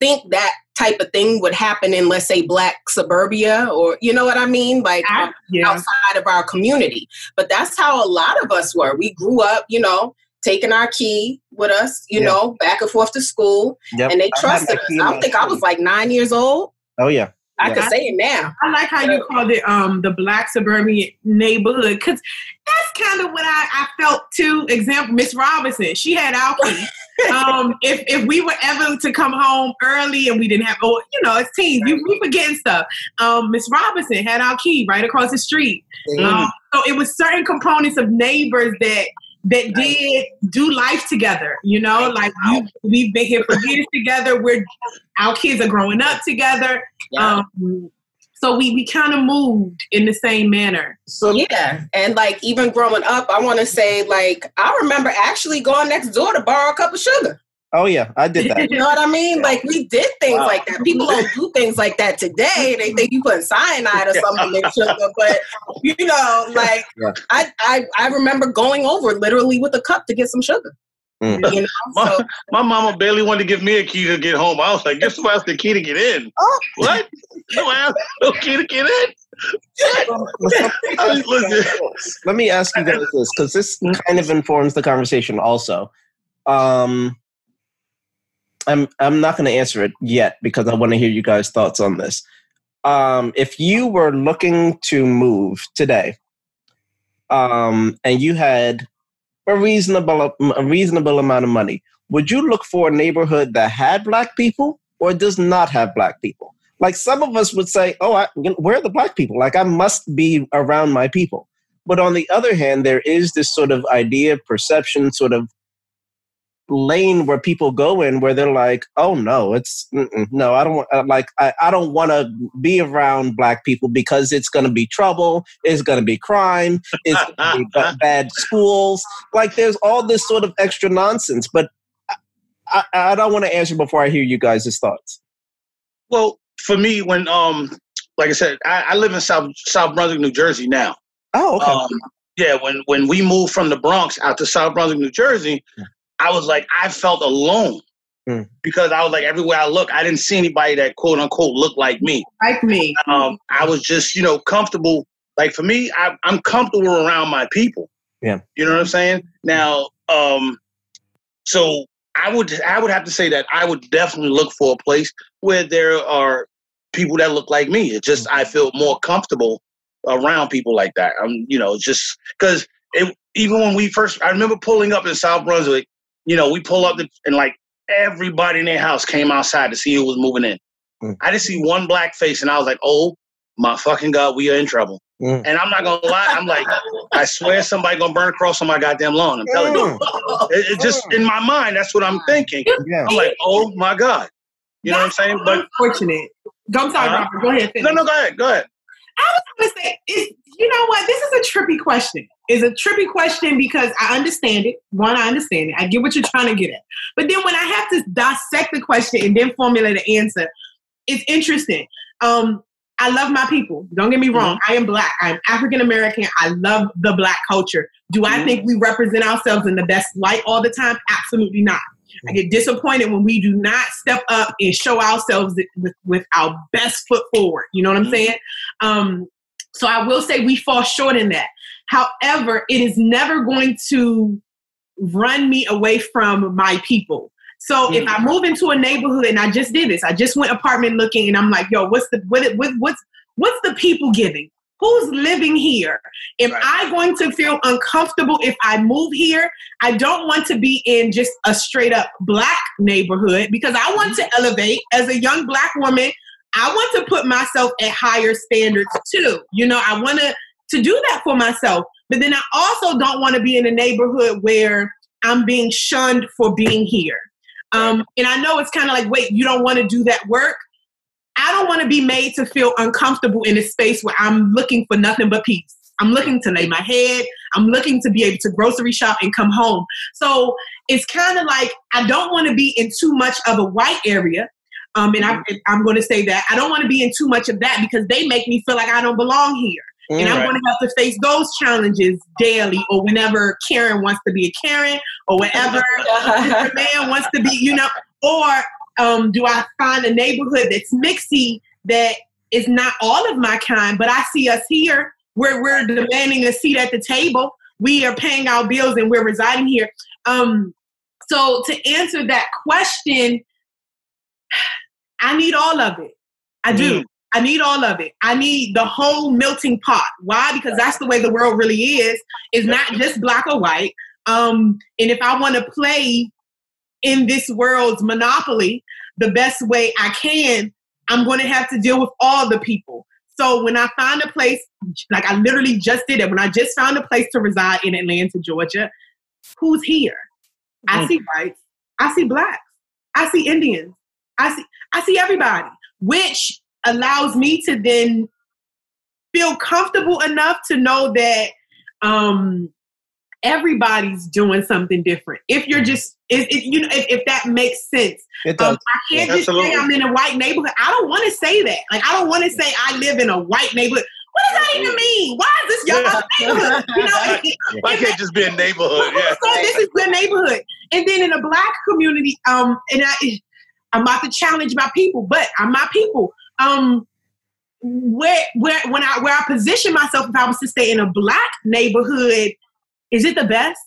[0.00, 4.26] think that type of thing would happen in let's say black suburbia or you know
[4.26, 5.68] what i mean like um, yeah.
[5.68, 9.64] outside of our community but that's how a lot of us were we grew up
[9.68, 10.14] you know
[10.46, 12.28] taking our key with us, you yep.
[12.28, 14.12] know, back and forth to school, yep.
[14.12, 14.90] and they trusted us.
[14.92, 16.70] I don't think I was like nine years old.
[16.98, 17.30] Oh yeah.
[17.58, 17.74] I yeah.
[17.74, 18.54] can say it now.
[18.62, 22.20] I like how you called it um, the black suburban neighborhood because
[22.66, 24.66] that's kind of what I, I felt too.
[24.68, 26.86] Example, Miss Robinson, she had alcohol.
[27.30, 31.00] um, if if we were ever to come home early and we didn't have, oh,
[31.14, 32.86] you know, it's teens, you, we forgetting stuff.
[33.18, 35.84] Um, Miss Robinson had our key right across the street.
[36.10, 36.24] Mm-hmm.
[36.24, 39.06] Um, so it was certain components of neighbors that
[39.46, 41.56] that did do life together.
[41.62, 44.42] You know, like you, we've been here for years together.
[44.42, 44.64] We're
[45.18, 46.82] our kids are growing up together.
[47.10, 47.42] Yeah.
[47.56, 47.90] Um,
[48.34, 50.98] so we we kind of moved in the same manner.
[51.06, 55.60] So yeah, and like even growing up, I want to say like I remember actually
[55.60, 57.40] going next door to borrow a cup of sugar.
[57.72, 58.70] Oh yeah, I did that.
[58.70, 59.42] you know what I mean?
[59.42, 60.46] Like we did things wow.
[60.46, 60.82] like that.
[60.84, 62.76] People don't do things like that today.
[62.78, 65.38] They think you put cyanide or something in sugar, but
[65.82, 67.12] you know, like yeah.
[67.30, 70.76] I, I I remember going over literally with a cup to get some sugar.
[71.22, 71.52] Mm.
[71.52, 71.66] You know?
[71.94, 74.60] my, so, my, mama barely wanted to give me a key to get home.
[74.60, 76.60] I was like, "Guess who has the key to get in?" Oh.
[76.76, 77.08] What?
[77.54, 79.14] No ass, no key to get in.
[82.24, 85.38] Let me ask you guys this because this kind of informs the conversation.
[85.38, 85.90] Also,
[86.46, 87.16] um,
[88.66, 91.50] I'm I'm not going to answer it yet because I want to hear you guys'
[91.50, 92.22] thoughts on this.
[92.84, 96.16] Um, if you were looking to move today,
[97.30, 98.86] um, and you had
[99.46, 104.04] a reasonable a reasonable amount of money, would you look for a neighborhood that had
[104.04, 106.54] black people or does not have black people?
[106.78, 109.38] Like some of us would say, "Oh, I, where are the black people?
[109.38, 111.48] Like I must be around my people."
[111.86, 115.48] But on the other hand, there is this sort of idea, perception, sort of
[116.68, 119.88] lane where people go in where they're like oh no it's
[120.30, 123.88] no i don't want uh, like i, I don't want to be around black people
[123.88, 127.64] because it's going to be trouble it's going to be crime it's going to be
[127.72, 129.04] b- bad schools.
[129.32, 131.70] Like there's all this sort of extra nonsense but
[132.08, 132.16] i,
[132.92, 135.20] I, I don't want to answer before i hear you guys' thoughts.
[136.10, 137.70] Well for me when um
[138.18, 140.96] like i said i, I live in south south brunswick new jersey now.
[141.32, 141.70] Oh okay.
[141.70, 142.00] Um,
[142.36, 145.64] yeah, when when we moved from the Bronx out to South Brunswick, New Jersey,
[146.18, 147.80] I was like, I felt alone
[148.28, 148.48] mm.
[148.62, 151.78] because I was like, everywhere I look, I didn't see anybody that quote unquote looked
[151.78, 152.24] like me.
[152.42, 152.94] Like me.
[153.06, 155.06] Um, I was just, you know, comfortable.
[155.36, 157.90] Like for me, I, I'm comfortable around my people.
[158.22, 158.40] Yeah.
[158.56, 159.28] You know what I'm saying?
[159.44, 160.58] Now, um,
[161.44, 161.84] so
[162.16, 165.12] I would I would have to say that I would definitely look for a place
[165.40, 166.48] where there are
[166.92, 167.90] people that look like me.
[167.90, 169.62] It's just I feel more comfortable
[170.08, 171.12] around people like that.
[171.22, 175.14] I'm, you know, just because it even when we first I remember pulling up in
[175.14, 175.86] South Brunswick
[176.26, 177.56] you know, we pull up the, and like
[177.88, 180.58] everybody in their house came outside to see who was moving in.
[181.02, 181.16] Mm.
[181.20, 183.16] I just see one black face and I was like, oh
[183.58, 185.00] my fucking God, we are in trouble.
[185.22, 185.42] Mm.
[185.46, 186.66] And I'm not gonna lie, I'm like,
[187.12, 189.40] I swear somebody gonna burn across on my goddamn lawn.
[189.40, 189.98] I'm telling mm.
[189.98, 189.98] you.
[190.50, 192.64] It, it, just in my mind, that's what I'm thinking.
[192.86, 193.06] Yeah.
[193.08, 194.28] I'm like, oh my God.
[194.82, 195.40] You know what I'm saying?
[195.44, 196.30] But unfortunate.
[196.70, 197.40] Don't sorry, uh, Robert.
[197.40, 197.72] Go ahead.
[197.72, 197.84] Finish.
[197.84, 198.36] No, no, go ahead.
[198.36, 198.66] Go ahead.
[199.18, 199.98] I was gonna say,
[200.58, 201.06] you know what?
[201.06, 202.26] This is a trippy question.
[202.48, 204.76] It's a trippy question because I understand it.
[204.90, 205.76] One, I understand it.
[205.78, 206.80] I get what you're trying to get at.
[207.16, 210.48] But then when I have to dissect the question and then formulate an answer,
[211.06, 211.86] it's interesting.
[212.20, 212.62] Um,
[212.98, 213.86] I love my people.
[213.94, 214.56] Don't get me wrong.
[214.56, 214.72] Mm-hmm.
[214.72, 215.12] I am black.
[215.20, 216.24] I'm African American.
[216.38, 217.88] I love the black culture.
[218.12, 218.46] Do I mm-hmm.
[218.46, 220.96] think we represent ourselves in the best light all the time?
[221.10, 221.80] Absolutely not.
[222.28, 226.56] I get disappointed when we do not step up and show ourselves with, with our
[226.72, 227.64] best foot forward.
[227.74, 228.12] You know what I'm mm-hmm.
[228.12, 228.38] saying?
[228.80, 229.26] Um,
[229.74, 231.48] so I will say we fall short in that.
[231.88, 234.40] However, it is never going to
[234.98, 237.30] run me away from my people.
[237.58, 237.94] So mm-hmm.
[237.94, 240.96] if I move into a neighborhood and I just did this, I just went apartment
[240.96, 243.02] looking and I'm like, yo, what's the what, what what's
[243.36, 244.50] what's the people giving?
[244.78, 246.00] Who's living here?
[246.38, 246.62] Am right.
[246.62, 249.50] I going to feel uncomfortable if I move here?
[249.80, 254.16] I don't want to be in just a straight up black neighborhood because I want
[254.16, 256.10] to elevate as a young black woman.
[256.54, 259.40] I want to put myself at higher standards too.
[259.52, 260.34] You know, I want to
[260.70, 261.84] to do that for myself.
[262.08, 264.92] But then I also don't want to be in a neighborhood where
[265.24, 267.18] I'm being shunned for being here.
[267.72, 270.26] Um, and I know it's kind of like, wait, you don't want to do that
[270.28, 270.56] work.
[271.36, 274.86] I don't want to be made to feel uncomfortable in a space where I'm looking
[274.86, 275.76] for nothing but peace.
[276.00, 277.24] I'm looking to lay my head.
[277.54, 279.84] I'm looking to be able to grocery shop and come home.
[280.14, 280.54] So
[280.88, 284.00] it's kind of like I don't want to be in too much of a white
[284.06, 284.48] area.
[284.94, 287.28] Um, and I, I'm going to say that I don't want to be in too
[287.28, 289.82] much of that because they make me feel like I don't belong here.
[290.10, 290.48] Mm, and I'm right.
[290.48, 294.66] going to have to face those challenges daily or whenever Karen wants to be a
[294.66, 297.88] Karen or whenever a man wants to be, you know,
[298.22, 298.46] or
[298.98, 302.14] um, do I find a neighborhood that's mixy that
[302.50, 306.52] is not all of my kind, but I see us here where we're demanding a
[306.52, 307.54] seat at the table.
[307.78, 309.90] We are paying our bills and we're residing here.
[310.24, 310.74] Um,
[311.28, 313.40] So to answer that question,
[315.20, 316.12] I need all of it.
[316.64, 317.00] I do.
[317.00, 317.04] Mm.
[317.36, 318.14] I need all of it.
[318.22, 320.08] I need the whole melting pot.
[320.22, 320.52] Why?
[320.54, 322.18] Because that's the way the world really is.
[322.52, 323.94] It's not just black or white.
[324.24, 326.30] Um, and if I want to play
[327.02, 328.82] in this world's monopoly
[329.18, 330.72] the best way I can,
[331.10, 333.06] I'm going to have to deal with all the people.
[333.38, 334.60] So when I find a place,
[335.10, 337.94] like I literally just did it, when I just found a place to reside in
[337.94, 338.90] Atlanta, Georgia,
[339.58, 340.16] who's here?
[340.88, 341.08] I mm.
[341.08, 341.60] see whites,
[341.98, 342.62] I see blacks,
[343.14, 343.92] I see Indians,
[344.38, 344.64] I see
[344.94, 345.68] I see everybody,
[346.00, 348.28] which allows me to then
[349.34, 351.50] feel comfortable enough to know that
[352.02, 352.70] um,
[353.42, 355.42] everybody's doing something different.
[355.48, 358.72] If you're just, if, if you know, if, if, that makes sense, it does.
[358.72, 359.70] Um, I can't yeah, just absolutely.
[359.70, 360.72] say I'm in a white neighborhood.
[360.78, 361.78] I don't want to say that.
[361.92, 364.04] Like I don't want to say I live in a white neighborhood.
[364.32, 365.38] What does that even mean?
[365.38, 366.20] Why is this your yeah.
[366.40, 366.84] neighborhood?
[366.96, 369.12] You know, why can't just be a neighborhood?
[369.14, 369.30] Yeah.
[369.30, 370.62] So this is the neighborhood.
[370.92, 373.40] And then in a black community, um, and I,
[373.94, 376.34] I'm about to challenge my people, but I'm my people.
[376.58, 377.06] Um,
[377.82, 381.10] where where when I where I position myself, if I was to stay in a
[381.10, 382.52] black neighborhood,
[383.10, 383.80] is it the best?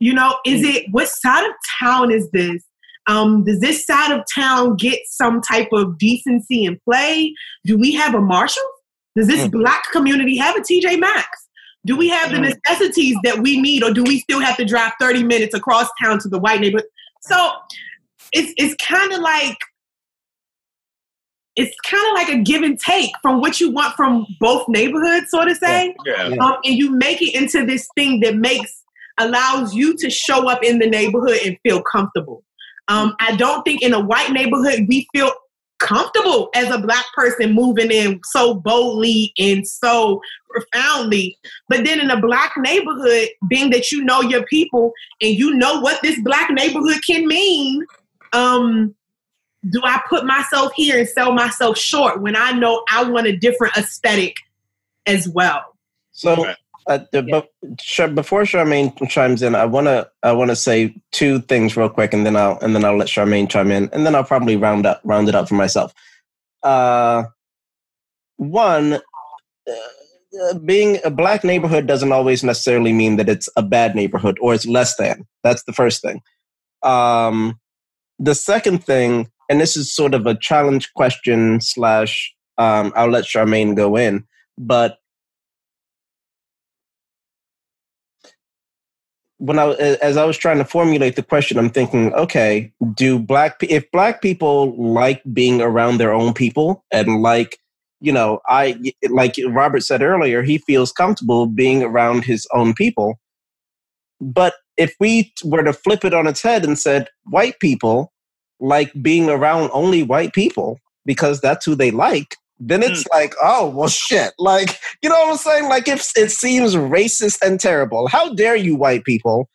[0.00, 2.62] You know, is it what side of town is this?
[3.08, 7.34] Um, does this side of town get some type of decency and play?
[7.64, 8.62] Do we have a Marshall?
[9.16, 9.52] Does this mm.
[9.52, 11.28] black community have a TJ Maxx?
[11.84, 12.54] Do we have the mm.
[12.54, 16.18] necessities that we need, or do we still have to drive 30 minutes across town
[16.20, 16.86] to the white neighborhood?
[17.22, 17.52] So
[18.32, 19.56] it's it's kind of like
[21.56, 25.30] it's kind of like a give and take from what you want from both neighborhoods,
[25.30, 25.94] so to say.
[26.04, 26.28] Yeah.
[26.28, 26.36] yeah.
[26.36, 28.82] Um, and you make it into this thing that makes
[29.18, 32.42] allows you to show up in the neighborhood and feel comfortable.
[32.88, 35.32] Um, I don't think in a white neighborhood we feel
[35.78, 41.36] comfortable as a black person moving in so boldly and so profoundly.
[41.68, 45.80] But then in a black neighborhood, being that you know your people and you know
[45.80, 47.84] what this black neighborhood can mean,
[48.32, 48.94] um,
[49.70, 53.36] do I put myself here and sell myself short when I know I want a
[53.36, 54.36] different aesthetic
[55.06, 55.76] as well?
[56.12, 56.52] So,
[56.88, 58.06] uh, the, yeah.
[58.08, 62.36] before Charmaine chimes in, I wanna I wanna say two things real quick, and then
[62.36, 65.28] I'll and then I'll let Charmaine chime in, and then I'll probably round up round
[65.28, 65.94] it up for myself.
[66.62, 67.24] Uh,
[68.36, 68.94] one.
[68.94, 74.54] Uh, being a black neighborhood doesn't always necessarily mean that it's a bad neighborhood or
[74.54, 75.26] it's less than.
[75.44, 76.22] That's the first thing.
[76.82, 77.60] Um,
[78.18, 83.24] the second thing and this is sort of a challenge question slash um, I'll let
[83.24, 84.24] Charmaine go in,
[84.58, 84.98] but
[89.42, 89.70] when I
[90.00, 94.22] as I was trying to formulate the question, I'm thinking, okay, do black if black
[94.22, 97.58] people like being around their own people and like
[98.00, 98.80] you know, I
[99.10, 103.18] like Robert said earlier, he feels comfortable being around his own people.
[104.20, 108.11] But if we were to flip it on its head and said white people
[108.62, 113.12] like being around only white people because that's who they like, then it's mm.
[113.12, 114.32] like, oh, well, shit.
[114.38, 115.68] Like, you know what I'm saying?
[115.68, 119.48] Like, if it seems racist and terrible, how dare you, white people?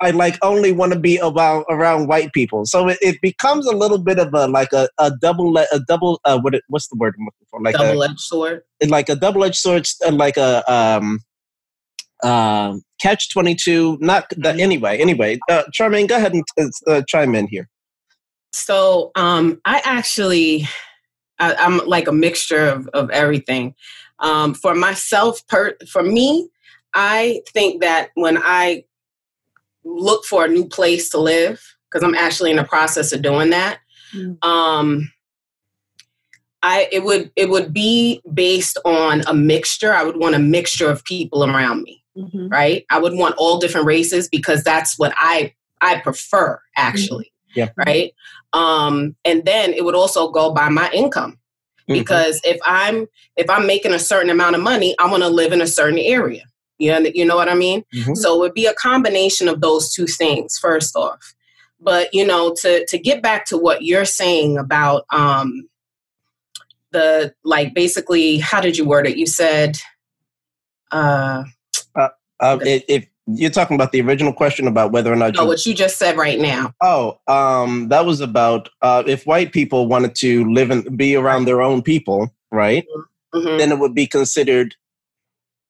[0.00, 2.66] I like only want to be about around white people.
[2.66, 6.20] So it, it becomes a little bit of a like a, a double a double
[6.24, 9.14] uh, what it, what's the word I'm looking for like double edged sword like a
[9.14, 11.20] double edged sword and like a um
[12.22, 13.96] uh, catch twenty two.
[14.00, 14.60] Not that mm-hmm.
[14.60, 14.98] anyway.
[14.98, 17.68] Anyway, uh, Charmaine, go ahead and uh, chime in here.
[18.52, 20.68] So um, I actually,
[21.38, 23.74] I, am like a mixture of, of everything.
[24.18, 26.48] Um, for myself, per, for me,
[26.94, 28.84] I think that when I
[29.84, 33.50] look for a new place to live, because I'm actually in the process of doing
[33.50, 33.78] that,
[34.14, 34.48] mm-hmm.
[34.48, 35.10] um,
[36.62, 39.94] I it would it would be based on a mixture.
[39.94, 42.48] I would want a mixture of people around me, mm-hmm.
[42.48, 42.84] right?
[42.90, 47.32] I would want all different races because that's what I I prefer actually.
[47.54, 47.70] Yeah.
[47.76, 48.14] Right.
[48.52, 51.32] Um, and then it would also go by my income.
[51.32, 51.94] Mm-hmm.
[51.94, 55.52] Because if I'm if I'm making a certain amount of money, I want to live
[55.52, 56.44] in a certain area.
[56.78, 57.84] You know, you know what I mean?
[57.94, 58.14] Mm-hmm.
[58.14, 61.34] So it would be a combination of those two things, first off.
[61.80, 65.68] But you know, to to get back to what you're saying about um
[66.92, 69.16] the like basically how did you word it?
[69.16, 69.76] You said
[70.92, 71.44] uh,
[71.94, 72.08] uh,
[72.40, 75.34] uh if you're talking about the original question about whether or not.
[75.34, 76.74] No, you, what you just said right now.
[76.80, 81.44] Oh, um, that was about uh, if white people wanted to live and be around
[81.44, 82.86] their own people, right?
[83.34, 83.58] Mm-hmm.
[83.58, 84.74] Then it would be considered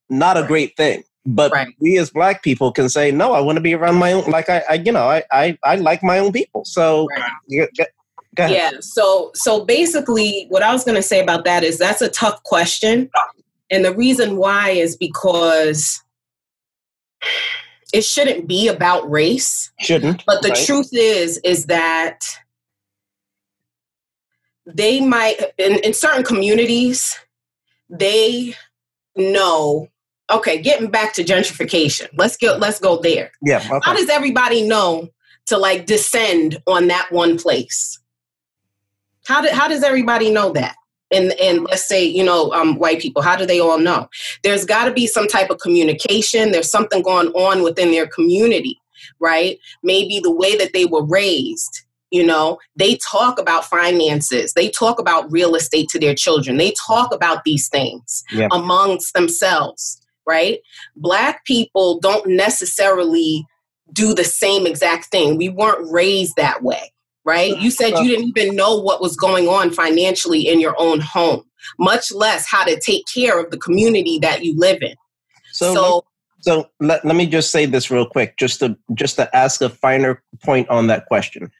[0.08, 1.04] not a great thing.
[1.26, 1.74] But right.
[1.78, 4.30] we as black people can say, no, I want to be around my own.
[4.30, 6.64] Like I, I you know, I, I, I like my own people.
[6.64, 7.08] So.
[7.08, 7.68] Right.
[8.38, 8.70] yeah.
[8.80, 12.42] So, so basically, what I was going to say about that is that's a tough
[12.44, 13.10] question,
[13.70, 16.02] and the reason why is because
[17.92, 19.72] it shouldn't be about race.
[19.80, 20.24] Shouldn't.
[20.26, 20.66] But the right?
[20.66, 22.20] truth is, is that
[24.66, 27.18] they might in, in certain communities,
[27.88, 28.54] they
[29.16, 29.88] know
[30.30, 33.80] okay getting back to gentrification let's get let's go there yeah okay.
[33.82, 35.08] how does everybody know
[35.46, 37.98] to like descend on that one place
[39.26, 40.76] how, do, how does everybody know that
[41.12, 44.08] and and let's say you know um, white people how do they all know?
[44.42, 46.52] There's got to be some type of communication.
[46.52, 48.80] There's something going on within their community
[49.18, 49.58] right?
[49.82, 54.52] Maybe the way that they were raised you know they talk about finances.
[54.54, 56.56] They talk about real estate to their children.
[56.56, 60.60] They talk about these things amongst themselves right?
[60.96, 63.44] Black people don't necessarily
[63.92, 65.36] do the same exact thing.
[65.36, 66.92] We weren't raised that way
[67.24, 71.00] right you said you didn't even know what was going on financially in your own
[71.00, 71.42] home
[71.78, 74.94] much less how to take care of the community that you live in
[75.52, 76.04] so, so
[76.42, 79.68] so let, let me just say this real quick just to just to ask a
[79.68, 81.50] finer point on that question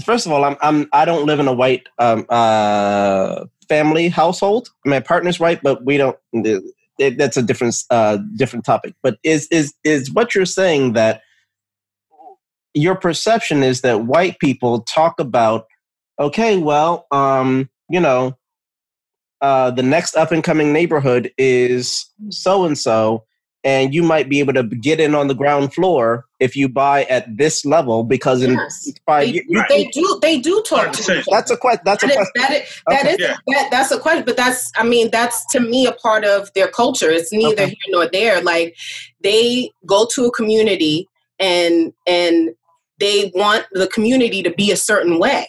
[0.00, 4.68] first of all, I'm, I'm I don't live in a white um, uh, family household.
[4.84, 6.16] My partner's white, but we don't.
[6.32, 8.94] It, that's a different uh, different topic.
[9.02, 11.22] But is is is what you're saying that
[12.74, 15.66] your perception is that white people talk about
[16.18, 18.36] okay, well, um, you know,
[19.40, 23.24] uh, the next up and coming neighborhood is so and so,
[23.64, 27.04] and you might be able to get in on the ground floor if you buy
[27.04, 28.92] at this level because in yes.
[29.06, 32.14] five they, years they do they do talk to that's a question that's that a
[32.14, 33.12] question that is, that okay.
[33.12, 33.36] is yeah.
[33.46, 36.66] that, that's a question but that's i mean that's to me a part of their
[36.66, 37.66] culture it's neither okay.
[37.66, 38.76] here nor there like
[39.22, 41.08] they go to a community
[41.38, 42.50] and and
[43.02, 45.46] they want the community to be a certain way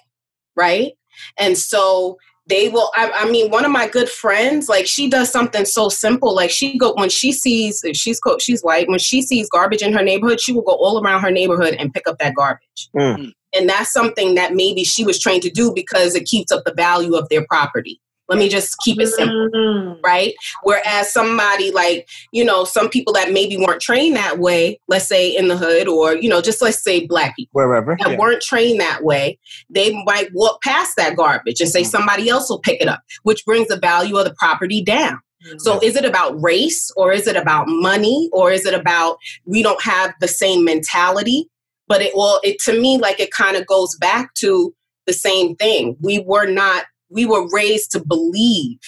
[0.55, 0.93] right?
[1.37, 5.31] And so they will I, I, mean one of my good friends like she does
[5.31, 9.49] something so simple like she go when she sees she's she's white when she sees
[9.49, 12.35] garbage in her neighborhood she will go all around her neighborhood and pick up that
[12.35, 12.89] garbage.
[12.93, 13.31] Mm.
[13.55, 16.73] and that's something that maybe she was trained to do because it keeps up the
[16.73, 19.99] value of their property let me just keep it simple, mm.
[20.03, 20.33] right?
[20.63, 25.35] Whereas somebody like, you know, some people that maybe weren't trained that way, let's say
[25.35, 27.51] in the hood or, you know, just let's say black people.
[27.51, 27.97] Wherever.
[27.99, 28.17] That yeah.
[28.17, 29.37] weren't trained that way,
[29.69, 31.87] they might walk past that garbage and say mm.
[31.87, 35.19] somebody else will pick it up, which brings the value of the property down.
[35.45, 35.59] Mm.
[35.59, 39.61] So is it about race or is it about money or is it about we
[39.61, 41.49] don't have the same mentality?
[41.87, 44.73] But it well, it to me like it kind of goes back to
[45.05, 45.97] the same thing.
[46.01, 48.79] We were not we were raised to believe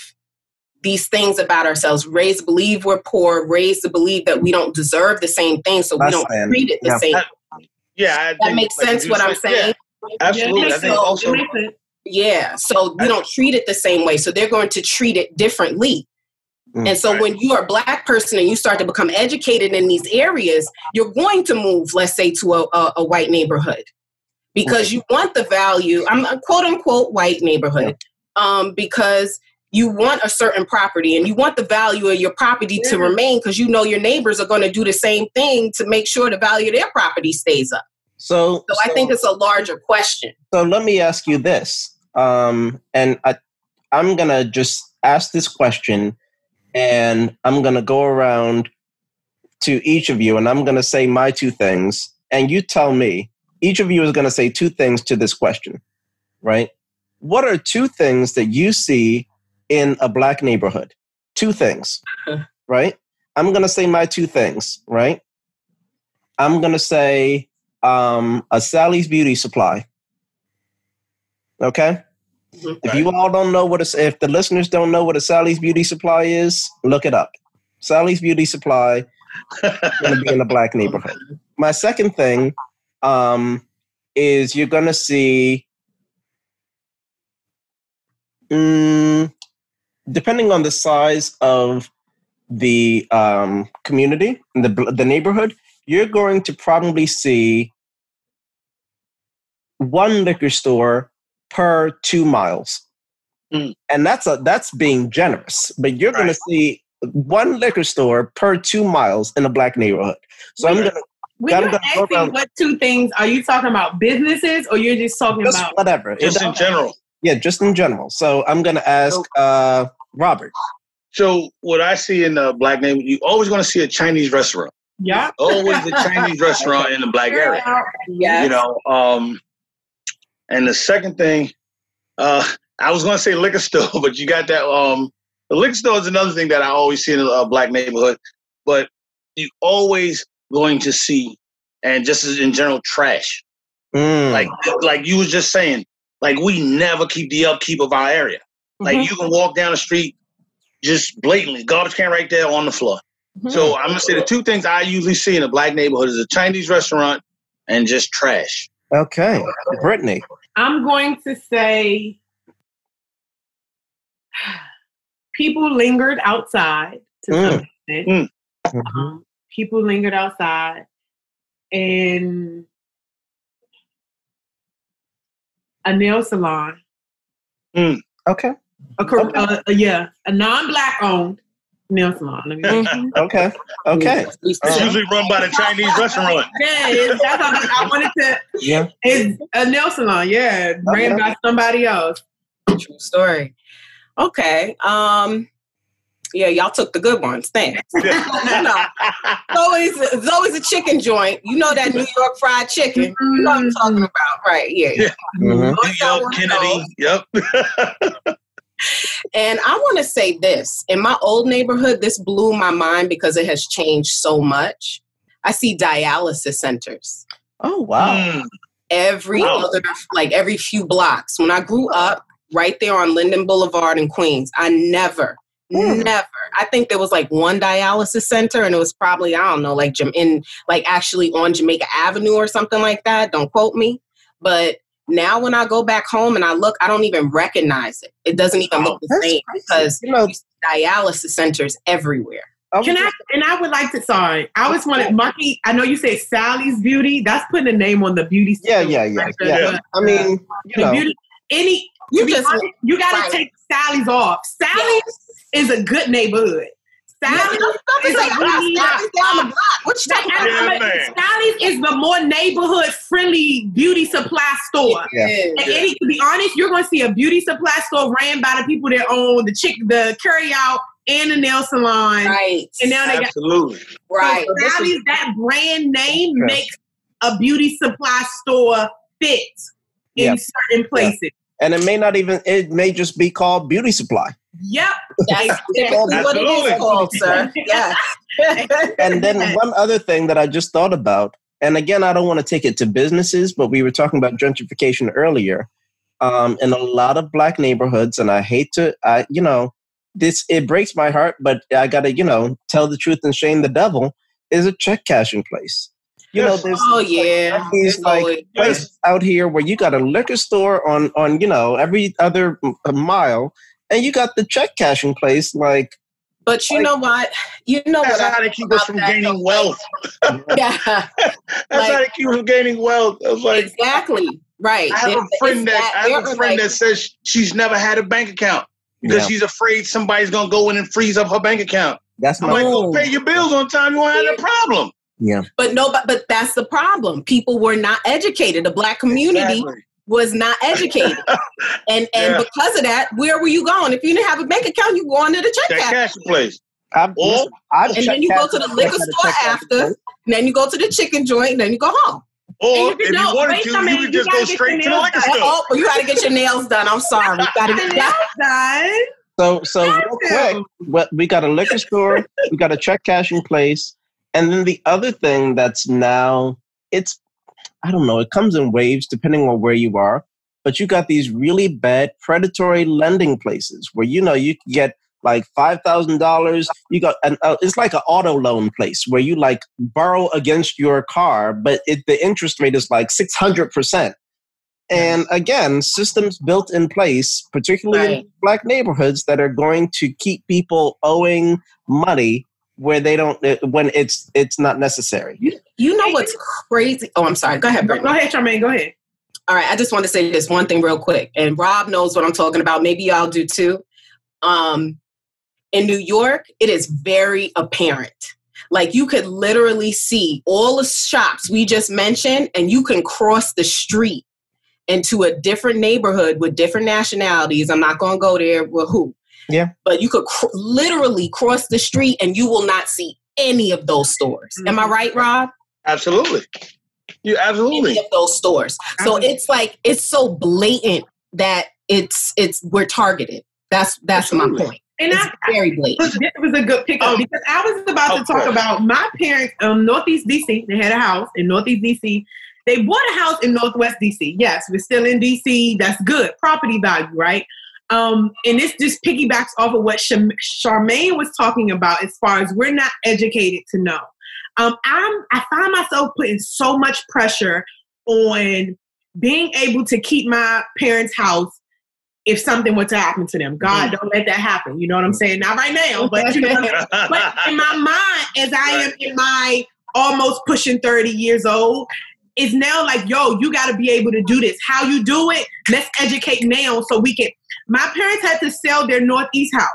[0.85, 4.73] these things about ourselves, raised to believe we're poor, raised to believe that we don't
[4.73, 6.97] deserve the same thing, so we don't treat it the yeah.
[6.97, 7.15] same.
[7.95, 9.09] yeah, that makes like sense.
[9.09, 9.73] What I'm saying.
[10.07, 10.69] Yeah, absolutely.
[10.69, 11.33] Yeah, I think also.
[12.07, 15.35] Yeah, so we don't treat it the same way, so they're going to treat it
[15.35, 16.07] differently.
[16.75, 17.21] Mm, and so right.
[17.21, 20.69] when you are a black person and you start to become educated in these areas,
[20.93, 23.83] you're going to move, let's say, to a, a, a white neighborhood
[24.55, 26.03] because you want the value.
[26.09, 27.97] I'm a quote unquote white neighborhood
[28.35, 29.39] um, because
[29.71, 32.89] you want a certain property and you want the value of your property yeah.
[32.89, 35.85] to remain because you know your neighbors are going to do the same thing to
[35.85, 37.83] make sure the value of their property stays up.
[38.17, 40.33] So, so, so I think it's a larger question.
[40.53, 43.35] So let me ask you this, um, and I,
[43.91, 46.15] I'm gonna just ask this question,
[46.73, 48.69] and I'm gonna go around
[49.61, 53.29] to each of you, and I'm gonna say my two things, and you tell me.
[53.61, 55.81] Each of you is gonna say two things to this question,
[56.41, 56.69] right?
[57.19, 59.27] what are two things that you see
[59.69, 60.93] in a black neighborhood?
[61.33, 62.01] Two things,
[62.67, 62.95] right?
[63.35, 65.21] I'm going to say my two things, right?
[66.37, 67.49] I'm going to say
[67.83, 69.85] um, a Sally's Beauty Supply.
[71.61, 72.03] Okay?
[72.55, 72.73] Mm-hmm.
[72.83, 75.59] If you all don't know what a, if the listeners don't know what a Sally's
[75.59, 77.31] Beauty Supply is, look it up.
[77.79, 79.05] Sally's Beauty Supply
[79.61, 81.17] going to be in a black neighborhood.
[81.57, 82.53] My second thing
[83.05, 83.65] um,
[84.15, 85.65] is you're going to see
[88.51, 89.33] Mm,
[90.11, 91.89] depending on the size of
[92.49, 95.55] the um, community, the the neighborhood,
[95.87, 97.71] you're going to probably see
[99.77, 101.11] one liquor store
[101.49, 102.81] per two miles,
[103.51, 103.73] mm.
[103.89, 105.71] and that's a that's being generous.
[105.79, 106.19] But you're right.
[106.19, 106.83] going to see
[107.13, 110.17] one liquor store per two miles in a black neighborhood.
[110.55, 111.03] So I'm going to
[111.37, 115.43] when you're asking what two things, are you talking about businesses or you're just talking
[115.43, 116.15] just about whatever?
[116.15, 116.95] Just in general.
[117.21, 118.09] Yeah, just in general.
[118.09, 120.53] So I'm going to ask uh, Robert.
[121.11, 124.31] So what I see in the black name, you always going to see a Chinese
[124.31, 124.71] restaurant.
[124.99, 125.31] Yeah.
[125.39, 127.63] Always a Chinese restaurant in the black area.
[128.07, 128.43] Yeah.
[128.43, 129.39] You know, um,
[130.49, 131.51] and the second thing,
[132.17, 132.45] uh,
[132.79, 134.65] I was going to say liquor store, but you got that.
[134.65, 135.11] Um,
[135.49, 138.17] the liquor store is another thing that I always see in a black neighborhood.
[138.65, 138.89] But
[139.35, 140.25] you always
[140.55, 141.37] going to see,
[141.83, 143.43] and just as in general, trash.
[143.95, 144.31] Mm.
[144.31, 144.47] Like
[144.81, 145.85] like you was just saying,
[146.21, 148.39] like we never keep the upkeep of our area.
[148.79, 149.09] Like mm-hmm.
[149.09, 150.15] you can walk down the street
[150.83, 152.99] just blatantly, garbage can right there on the floor.
[153.37, 153.49] Mm-hmm.
[153.49, 156.17] So I'm gonna say the two things I usually see in a black neighborhood is
[156.17, 157.21] a Chinese restaurant
[157.67, 158.69] and just trash.
[158.93, 159.43] Okay,
[159.81, 160.21] Brittany.
[160.55, 162.19] I'm going to say
[165.33, 167.49] people lingered outside to mm.
[167.49, 168.07] some extent.
[168.07, 168.29] Mm.
[168.67, 168.99] Mm-hmm.
[168.99, 169.24] Um,
[169.55, 170.87] people lingered outside,
[171.71, 172.65] and
[175.85, 176.81] a nail salon.
[177.75, 177.99] Mm.
[178.27, 178.53] Okay.
[178.99, 179.31] A, okay.
[179.35, 181.41] Uh, yeah, a non-black owned
[181.89, 182.43] nail salon.
[182.47, 183.09] Mm-hmm.
[183.17, 183.51] okay.
[183.85, 184.25] Okay.
[184.43, 186.45] It's usually run by the Chinese restaurant.
[186.59, 188.39] Yeah, that's how I wanted to.
[188.59, 188.87] Yeah.
[189.03, 190.29] It's a nail salon.
[190.29, 192.23] Yeah, ran by somebody else.
[192.67, 193.55] True story.
[194.17, 194.75] Okay.
[194.83, 195.47] Um.
[196.35, 197.49] Yeah, y'all took the good ones.
[197.49, 197.81] Thanks.
[197.93, 201.39] no, it's always it's always a chicken joint.
[201.43, 203.15] You know that New York fried chicken.
[203.19, 204.69] You know what I'm talking about, right?
[204.69, 204.91] Yeah.
[204.95, 205.15] yeah.
[205.39, 206.29] Mm-hmm.
[206.31, 206.85] Kennedy.
[206.97, 207.25] Yep.
[209.33, 213.37] and I want to say this in my old neighborhood, this blew my mind because
[213.37, 215.01] it has changed so much.
[215.45, 217.25] I see dialysis centers.
[217.61, 218.15] Oh, wow.
[218.17, 218.43] Mm.
[218.89, 219.65] Every wow.
[219.65, 219.81] other,
[220.13, 221.39] like every few blocks.
[221.39, 225.37] When I grew up, right there on Linden Boulevard in Queens, I never.
[225.69, 226.27] Never.
[226.57, 229.73] I think there was like one dialysis center, and it was probably I don't know,
[229.73, 233.31] like in like actually on Jamaica Avenue or something like that.
[233.31, 234.01] Don't quote me,
[234.41, 238.13] but now when I go back home and I look, I don't even recognize it.
[238.25, 240.27] It doesn't even oh, look the same because you know
[240.69, 242.43] dialysis centers everywhere.
[242.73, 243.09] Oh, Can I?
[243.31, 244.01] And I would like to.
[244.01, 245.59] Sorry, I oh, always wanted Monkey.
[245.65, 247.21] I know you say Sally's Beauty.
[247.21, 248.57] That's putting a name on the beauty.
[248.63, 249.79] Yeah, yeah, yeah, yeah.
[249.93, 251.15] I mean, you know, beauty,
[251.49, 254.39] any you just honest, you got to take Sally's off.
[254.45, 255.19] Sally's
[255.55, 256.67] is a good neighborhood.
[257.23, 259.55] Sally's is oh, like down the block.
[259.83, 260.81] What you talking about?
[261.17, 265.05] Sally's is the more neighborhood friendly beauty supply store.
[265.13, 265.27] Yeah.
[265.27, 265.77] And, yeah.
[265.77, 268.65] and to be honest, you're going to see a beauty supply store ran by the
[268.65, 272.25] people that own the chick, the carry out and the nail salon.
[272.25, 272.67] Right.
[272.81, 273.79] And now they Absolutely.
[273.79, 274.45] got right.
[274.45, 276.53] So Sally's that brand name okay.
[276.53, 276.77] makes
[277.21, 278.89] a beauty supply store
[279.21, 279.41] fit
[280.15, 280.35] in yeah.
[280.35, 281.19] certain places.
[281.21, 281.29] Yeah.
[281.61, 284.35] And it may not even it may just be called beauty supply.
[284.61, 284.89] Yep.
[285.27, 287.51] That's what it is called, sir.
[287.55, 287.93] Yeah.
[288.99, 292.39] and then one other thing that I just thought about, and again, I don't want
[292.39, 295.69] to take it to businesses, but we were talking about gentrification earlier.
[296.21, 299.73] Um, in a lot of black neighborhoods, and I hate to, I you know,
[300.13, 303.61] this it breaks my heart, but I gotta, you know, tell the truth and shame
[303.61, 304.15] the devil.
[304.51, 305.89] Is a check cashing place.
[306.31, 309.99] You know, there's oh yeah, like, these like places out here where you got a
[309.99, 312.59] liquor store on on you know every other
[312.91, 313.53] mile,
[313.89, 315.97] and you got the check cashing place like
[316.45, 317.33] but you like, know what?
[317.65, 319.79] You know what that's what how they keep us from gaining wealth.
[320.55, 321.09] yeah, that's
[321.71, 323.17] like, how they keep us from gaining wealth.
[323.25, 324.91] I was like, exactly right.
[324.91, 327.77] I have a friend that, that I have a friend like, that says she's never
[327.77, 328.67] had a bank account
[329.01, 329.27] because yeah.
[329.27, 331.99] she's afraid somebody's gonna go in and freeze up her bank account.
[332.19, 333.93] That's I'm like, go pay your bills on time.
[333.93, 334.91] You won't have a problem.
[335.17, 337.23] Yeah, but no, but, but that's the problem.
[337.23, 338.65] People were not educated.
[338.65, 341.17] The black community exactly was not educated.
[341.89, 342.37] and and yeah.
[342.37, 343.93] because of that, where were you going?
[343.93, 346.13] If you didn't have a bank account, you go on to the check, check cash
[346.25, 346.59] place.
[346.93, 349.95] I'm, or, and then you go to the liquor store after, and
[350.27, 352.21] then you go to the chicken joint, and then you go home.
[352.61, 355.35] Or you if you wanted to, you could just go straight to the liquor store.
[355.39, 356.87] Oh, you got to get your nails done.
[356.87, 357.39] I'm sorry.
[357.39, 359.05] You got to get nails done.
[359.37, 363.93] So, so real quick, we got a liquor store, we got a check cashing place,
[364.33, 366.57] and then the other thing that's now
[366.91, 367.19] it's
[367.85, 370.25] I don't know, it comes in waves depending on where you are.
[370.63, 374.95] But you got these really bad predatory lending places where you know you can get
[375.21, 376.69] like five thousand dollars.
[376.89, 380.79] You got an, uh, it's like an auto loan place where you like borrow against
[380.79, 384.15] your car, but it, the interest rate is like six hundred percent.
[384.89, 388.17] And again, systems built in place, particularly right.
[388.19, 392.45] in black neighborhoods, that are going to keep people owing money
[392.77, 395.37] where they don't when it's it's not necessary.
[395.39, 396.35] You, you know what's
[396.69, 397.09] crazy?
[397.15, 397.59] Oh, I'm sorry.
[397.59, 397.87] Go ahead.
[397.87, 398.07] Brittany.
[398.07, 398.61] Go ahead, Charmaine.
[398.61, 398.93] Go ahead.
[399.47, 399.69] All right.
[399.69, 402.31] I just want to say this one thing real quick, and Rob knows what I'm
[402.31, 402.83] talking about.
[402.83, 403.83] Maybe y'all do too.
[404.41, 404.97] Um,
[405.71, 408.35] in New York, it is very apparent.
[408.71, 413.53] Like you could literally see all the shops we just mentioned, and you can cross
[413.53, 414.25] the street
[414.87, 417.69] into a different neighborhood with different nationalities.
[417.69, 419.15] I'm not going to go there with who,
[419.49, 419.69] yeah.
[419.83, 423.87] But you could cr- literally cross the street and you will not see any of
[423.87, 424.55] those stores.
[424.59, 424.67] Mm-hmm.
[424.69, 424.91] Am I mm-hmm.
[424.91, 425.49] right, Rob?
[425.85, 426.41] Absolutely.
[427.23, 428.77] You absolutely any of those stores.
[429.03, 433.43] So it's like it's so blatant that it's it's we're targeted.
[433.71, 434.59] That's that's absolutely.
[434.59, 434.81] my point.
[434.99, 436.13] And it's I, very blatant.
[436.19, 439.53] This was a good pickup um, because I was about to talk about my parents,
[439.61, 440.67] um, Northeast DC.
[440.67, 442.25] They had a house in Northeast DC.
[442.65, 444.35] They bought a house in Northwest DC.
[444.39, 445.77] Yes, we're still in DC.
[445.77, 446.31] That's good.
[446.39, 447.45] Property value, right?
[447.91, 452.51] Um, and this just piggybacks off of what Charmaine was talking about as far as
[452.53, 453.99] we're not educated to know.
[454.57, 457.65] Um, I'm, I find myself putting so much pressure
[458.05, 458.77] on
[459.19, 461.51] being able to keep my parents' house
[462.25, 463.57] if something were to happen to them.
[463.57, 463.95] God, mm-hmm.
[463.95, 464.79] don't let that happen.
[464.79, 465.39] You know what I'm saying?
[465.39, 466.61] Not right now, but, you know,
[466.91, 471.87] but in my mind, as I am in my almost pushing 30 years old,
[472.35, 474.57] it's now like, yo, you got to be able to do this.
[474.67, 475.47] How you do it?
[475.71, 477.29] Let's educate now so we can.
[477.67, 479.69] My parents had to sell their Northeast house.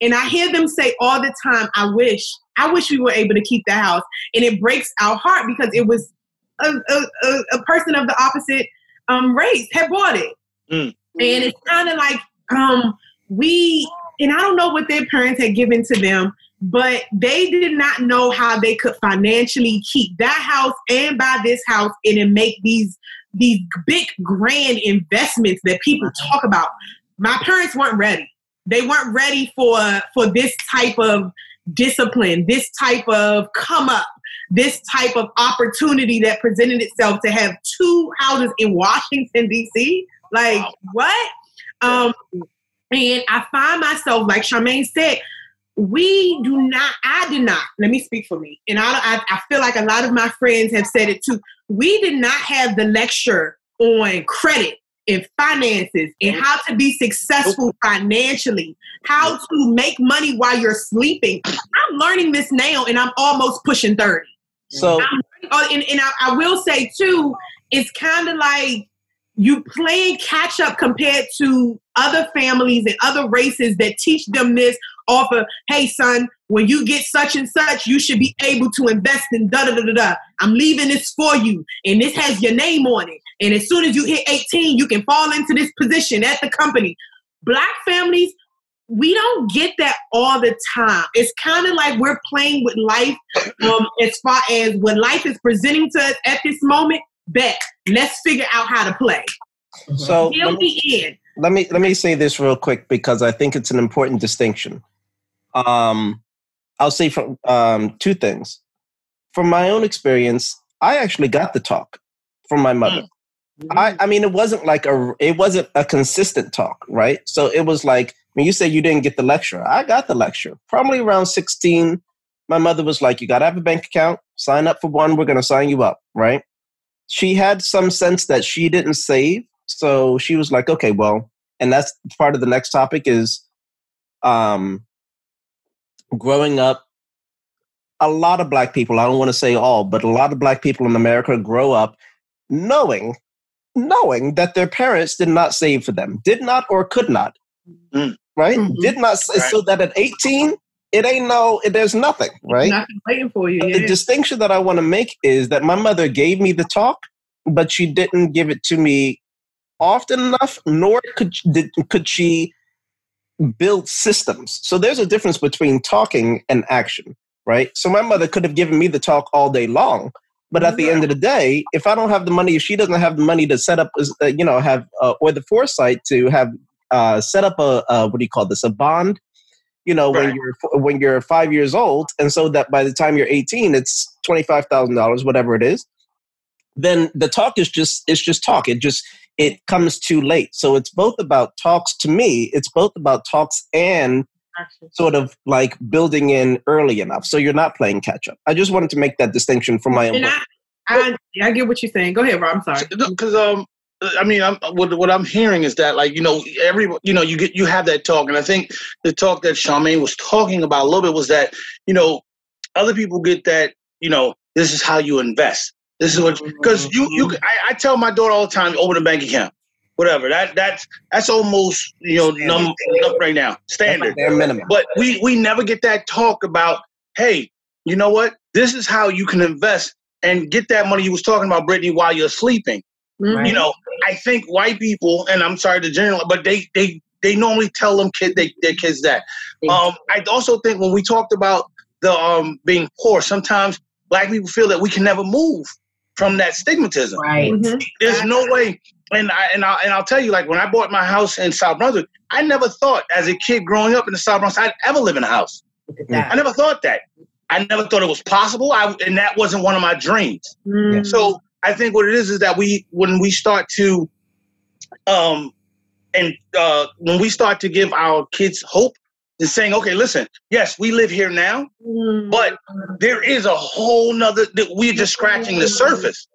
[0.00, 2.26] And I hear them say all the time, I wish,
[2.60, 4.02] I wish we were able to keep the house.
[4.34, 6.12] And it breaks our heart because it was
[6.60, 8.66] a, a, a person of the opposite
[9.08, 10.34] um, race had bought it.
[10.70, 10.94] Mm.
[11.20, 12.20] And it's kind of like
[12.50, 12.96] um,
[13.28, 17.72] we, and I don't know what their parents had given to them, but they did
[17.72, 22.34] not know how they could financially keep that house and buy this house and then
[22.34, 22.98] make these
[23.32, 26.70] these big grand investments that people talk about.
[27.16, 28.28] My parents weren't ready.
[28.66, 29.78] They weren't ready for
[30.12, 31.32] for this type of
[31.72, 34.06] discipline, this type of come up,
[34.50, 40.06] this type of opportunity that presented itself to have two houses in Washington D.C.
[40.32, 41.30] Like what?
[41.82, 42.12] Um,
[42.92, 45.20] and I find myself, like Charmaine said,
[45.76, 48.60] we do not, I did not, let me speak for me.
[48.68, 51.40] And I, I, I feel like a lot of my friends have said it too.
[51.68, 54.79] We did not have the lecture on credit
[55.10, 61.40] and finances and how to be successful financially, how to make money while you're sleeping.
[61.44, 64.26] I'm learning this now and I'm almost pushing 30.
[64.68, 65.00] So,
[65.50, 67.34] oh, and, and I, I will say too,
[67.70, 68.88] it's kind of like
[69.34, 74.76] you playing catch up compared to other families and other races that teach them this
[75.10, 78.86] off of, hey son, when you get such and such, you should be able to
[78.86, 80.14] invest in da da da da da.
[80.40, 83.20] I'm leaving this for you, and this has your name on it.
[83.40, 86.48] And as soon as you hit 18, you can fall into this position at the
[86.50, 86.96] company.
[87.42, 88.32] Black families,
[88.88, 91.04] we don't get that all the time.
[91.14, 93.16] It's kind of like we're playing with life
[93.62, 97.60] um, as far as what life is presenting to us at this moment bet.
[97.88, 99.24] Let's figure out how to play.
[99.96, 103.70] So let me, let me let me say this real quick because I think it's
[103.70, 104.82] an important distinction.
[105.54, 106.22] Um,
[106.78, 108.60] I'll say from um, two things.
[109.32, 111.98] From my own experience, I actually got the talk
[112.48, 113.02] from my mother.
[113.62, 113.78] Mm-hmm.
[113.78, 117.20] I, I mean, it wasn't like a it wasn't a consistent talk, right?
[117.26, 120.14] So it was like when you say you didn't get the lecture, I got the
[120.14, 120.58] lecture.
[120.68, 122.00] Probably around sixteen,
[122.48, 124.18] my mother was like, "You got to have a bank account.
[124.36, 125.16] Sign up for one.
[125.16, 126.42] We're going to sign you up, right?"
[127.10, 129.42] she had some sense that she didn't save.
[129.66, 133.44] So she was like, okay, well, and that's part of the next topic is
[134.22, 134.86] um,
[136.18, 136.86] growing up.
[138.02, 140.38] A lot of black people, I don't want to say all, but a lot of
[140.38, 141.96] black people in America grow up
[142.48, 143.16] knowing,
[143.74, 147.36] knowing that their parents did not save for them, did not or could not,
[147.94, 148.16] mm.
[148.36, 148.58] right?
[148.58, 148.80] Mm-hmm.
[148.80, 149.50] Did not, right.
[149.50, 150.54] so that at 18,
[150.92, 152.70] it ain't no, it, there's nothing, right?
[152.70, 153.60] Nothing waiting for you.
[153.64, 153.78] Yeah.
[153.78, 156.98] The distinction that I want to make is that my mother gave me the talk,
[157.46, 159.20] but she didn't give it to me
[159.78, 162.52] often enough, nor could did, could she
[163.58, 164.60] build systems.
[164.62, 167.70] So there's a difference between talking and action, right?
[167.74, 170.12] So my mother could have given me the talk all day long,
[170.52, 172.76] but at the end of the day, if I don't have the money, if she
[172.76, 173.90] doesn't have the money to set up,
[174.22, 176.50] uh, you know, have uh, or the foresight to have
[176.90, 179.20] uh, set up a uh, what do you call this, a bond
[179.84, 180.26] you know right.
[180.26, 183.74] when you're when you're five years old and so that by the time you're 18
[183.74, 185.86] it's $25000 whatever it is
[186.76, 189.04] then the talk is just it's just talk it just
[189.40, 190.54] it comes too late.
[190.54, 194.26] So it's both about talks to me it's both about talks and
[194.92, 198.38] sort of like building in early enough so you're not playing catch up.
[198.46, 200.42] I just wanted to make that distinction from my own I,
[200.88, 202.12] I, I, get what you're saying.
[202.12, 202.86] Go ahead rob i'm sorry.
[202.90, 203.64] Because um
[204.18, 207.20] I mean, I'm, what what I'm hearing is that like you know every you know
[207.22, 208.70] you get you have that talk, and I think
[209.04, 211.52] the talk that Charmaine was talking about a little bit was that
[211.86, 212.22] you know
[212.76, 215.74] other people get that you know this is how you invest.
[216.00, 217.44] This is what because you you mm-hmm.
[217.44, 219.52] I, I, tell my daughter all the time open a bank account,
[219.96, 222.72] whatever that that's that's almost you know number
[223.20, 224.64] right now standard bare minimum.
[224.66, 226.82] But we we never get that talk about
[227.16, 227.50] hey
[227.84, 231.22] you know what this is how you can invest and get that money you was
[231.22, 232.82] talking about Brittany while you're sleeping.
[233.20, 233.44] Mm-hmm.
[233.44, 233.74] You know,
[234.06, 237.98] I think white people, and I'm sorry to general, but they they they normally tell
[237.98, 239.24] them kid they, their kids that.
[239.68, 241.70] Um, I also think when we talked about
[242.00, 243.78] the um, being poor, sometimes
[244.08, 245.66] black people feel that we can never move
[246.20, 247.16] from that stigmatism.
[247.16, 247.50] Right.
[247.50, 247.78] Mm-hmm.
[247.98, 248.78] There's no way
[249.10, 251.50] and I and I and I'll tell you, like when I bought my house in
[251.50, 254.74] South Brunswick, I never thought as a kid growing up in the South Bronx I'd
[254.84, 255.62] ever live in a house.
[256.30, 257.00] I never thought that.
[257.48, 258.72] I never thought it was possible.
[258.72, 260.56] I and that wasn't one of my dreams.
[260.66, 261.06] Mm.
[261.06, 264.08] So I think what it is is that we when we start to
[265.06, 265.52] um
[266.12, 268.92] and uh when we start to give our kids hope
[269.40, 272.30] and saying, okay, listen, yes, we live here now, mm.
[272.30, 272.58] but
[273.00, 276.28] there is a whole nother that we're just scratching the surface.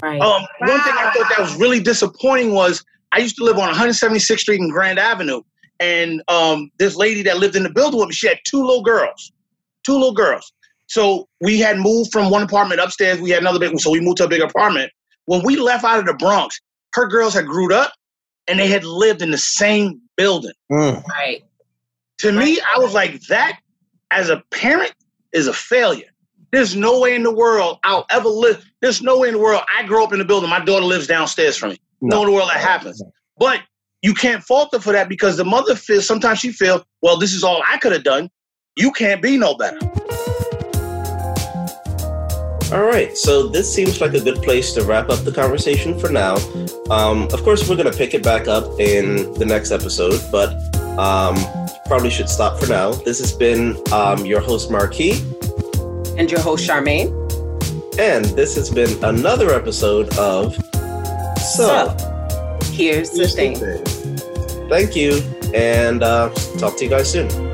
[0.00, 0.20] Right.
[0.20, 3.72] Um, one thing I thought that was really disappointing was I used to live on
[3.74, 5.42] 176th Street and Grand Avenue,
[5.80, 8.82] and um, this lady that lived in the building with me, she had two little
[8.82, 9.32] girls,
[9.84, 10.52] two little girls.
[10.86, 13.20] So we had moved from one apartment upstairs.
[13.20, 14.92] We had another big, so we moved to a big apartment.
[15.26, 16.60] When we left out of the Bronx,
[16.94, 17.92] her girls had grew up,
[18.46, 20.52] and they had lived in the same building.
[20.70, 21.04] Mm.
[21.08, 21.44] Right.
[22.22, 23.58] To me, I was like, that
[24.12, 24.94] as a parent
[25.32, 26.06] is a failure.
[26.52, 28.64] There's no way in the world I'll ever live.
[28.80, 30.48] There's no way in the world I grow up in the building.
[30.48, 31.80] My daughter lives downstairs from me.
[32.00, 33.02] No, no in the world that happens.
[33.38, 33.62] But
[34.02, 37.32] you can't fault her for that because the mother feels sometimes she feels, well, this
[37.32, 38.30] is all I could have done.
[38.76, 39.80] You can't be no better.
[42.72, 46.08] All right, so this seems like a good place to wrap up the conversation for
[46.08, 46.36] now.
[46.88, 50.54] Um, of course, we're going to pick it back up in the next episode, but
[50.96, 51.36] um,
[51.86, 52.92] probably should stop for now.
[52.92, 55.20] This has been um, your host, Marquis.
[56.16, 57.10] And your host, Charmaine.
[57.98, 60.54] And this has been another episode of
[61.36, 61.96] So, so
[62.72, 63.56] here's the thing.
[64.68, 65.20] Thank you,
[65.54, 67.51] and uh, talk to you guys soon.